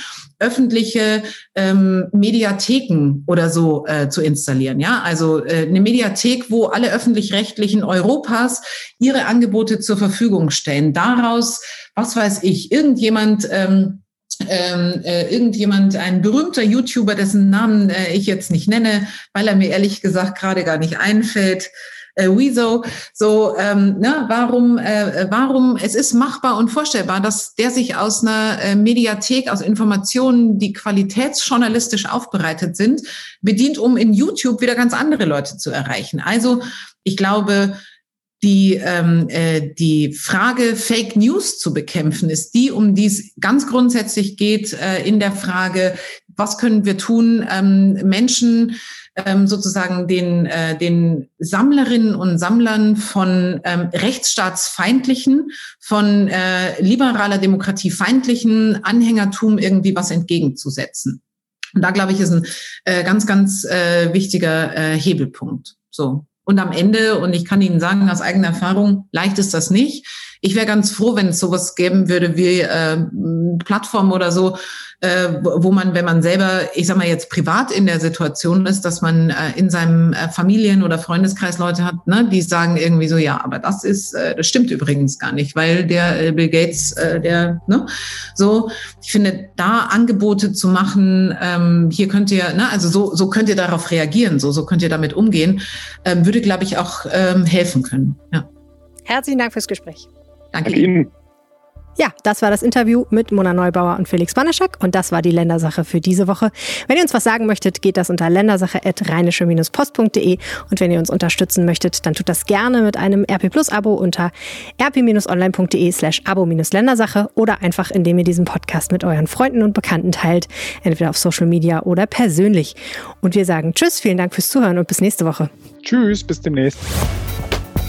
[0.42, 1.24] öffentliche
[1.56, 4.80] ähm, Mediatheken oder so äh, zu installieren.
[4.80, 8.64] Ja, also äh, eine Mediathek, wo alle öffentlich-rechtlichen Europas
[9.00, 10.94] ihre Angebote zur Verfügung stellen.
[10.94, 11.62] Daraus,
[11.96, 14.02] was weiß ich, irgendjemand ähm,
[14.50, 19.56] ähm, äh, irgendjemand, ein berühmter YouTuber, dessen Namen äh, ich jetzt nicht nenne, weil er
[19.56, 21.70] mir ehrlich gesagt gerade gar nicht einfällt,
[22.16, 22.84] äh, Wieso,
[23.14, 28.22] so, ähm, ne, warum, äh, warum, es ist machbar und vorstellbar, dass der sich aus
[28.22, 33.02] einer äh, Mediathek, aus Informationen, die qualitätsjournalistisch aufbereitet sind,
[33.42, 36.22] bedient, um in YouTube wieder ganz andere Leute zu erreichen.
[36.24, 36.62] Also,
[37.04, 37.78] ich glaube,
[38.44, 43.68] die, ähm, äh, die Frage, Fake News zu bekämpfen, ist die, um die es ganz
[43.68, 45.96] grundsätzlich geht äh, in der Frage,
[46.28, 48.78] was können wir tun, ähm, Menschen
[49.16, 57.92] ähm, sozusagen den, äh, den Sammlerinnen und Sammlern von ähm, rechtsstaatsfeindlichen, von äh, liberaler Demokratie
[57.92, 61.22] feindlichen Anhängertum irgendwie was entgegenzusetzen.
[61.74, 62.46] Und da, glaube ich, ist ein
[62.86, 65.76] äh, ganz, ganz äh, wichtiger äh, Hebelpunkt.
[65.90, 66.26] So.
[66.44, 70.08] Und am Ende, und ich kann Ihnen sagen aus eigener Erfahrung, leicht ist das nicht.
[70.42, 72.98] Ich wäre ganz froh, wenn es sowas geben würde wie äh,
[73.64, 74.58] Plattform oder so,
[75.02, 78.82] äh, wo man, wenn man selber, ich sag mal jetzt privat in der Situation ist,
[78.82, 83.08] dass man äh, in seinem äh, Familien- oder Freundeskreis Leute hat, ne, die sagen irgendwie
[83.08, 86.50] so, ja, aber das ist, äh, das stimmt übrigens gar nicht, weil der äh, Bill
[86.50, 87.88] Gates, äh, der, ne,
[88.36, 88.70] so,
[89.04, 93.50] ich finde, da Angebote zu machen, ähm, hier könnt ihr, ne, also so, so könnt
[93.50, 95.62] ihr darauf reagieren, so, so könnt ihr damit umgehen,
[96.06, 98.18] ähm, würde, glaube ich, auch ähm, helfen können.
[98.32, 98.48] Ja.
[99.04, 100.08] Herzlichen Dank fürs Gespräch.
[100.52, 101.12] Danke, Danke Ihnen.
[101.98, 105.32] Ja, das war das Interview mit Mona Neubauer und Felix Banaschak und das war die
[105.32, 106.52] Ländersache für diese Woche.
[106.88, 110.38] Wenn ihr uns was sagen möchtet, geht das unter ländersache.rheinische-post.de
[110.70, 113.94] und wenn ihr uns unterstützen möchtet, dann tut das gerne mit einem RP Plus Abo
[113.94, 114.32] unter
[114.82, 120.48] rp-online.de slash abo-ländersache oder einfach indem ihr diesen Podcast mit euren Freunden und Bekannten teilt,
[120.84, 122.76] entweder auf Social Media oder persönlich.
[123.20, 125.50] Und wir sagen Tschüss, vielen Dank fürs Zuhören und bis nächste Woche.
[125.84, 126.80] Tschüss, bis demnächst.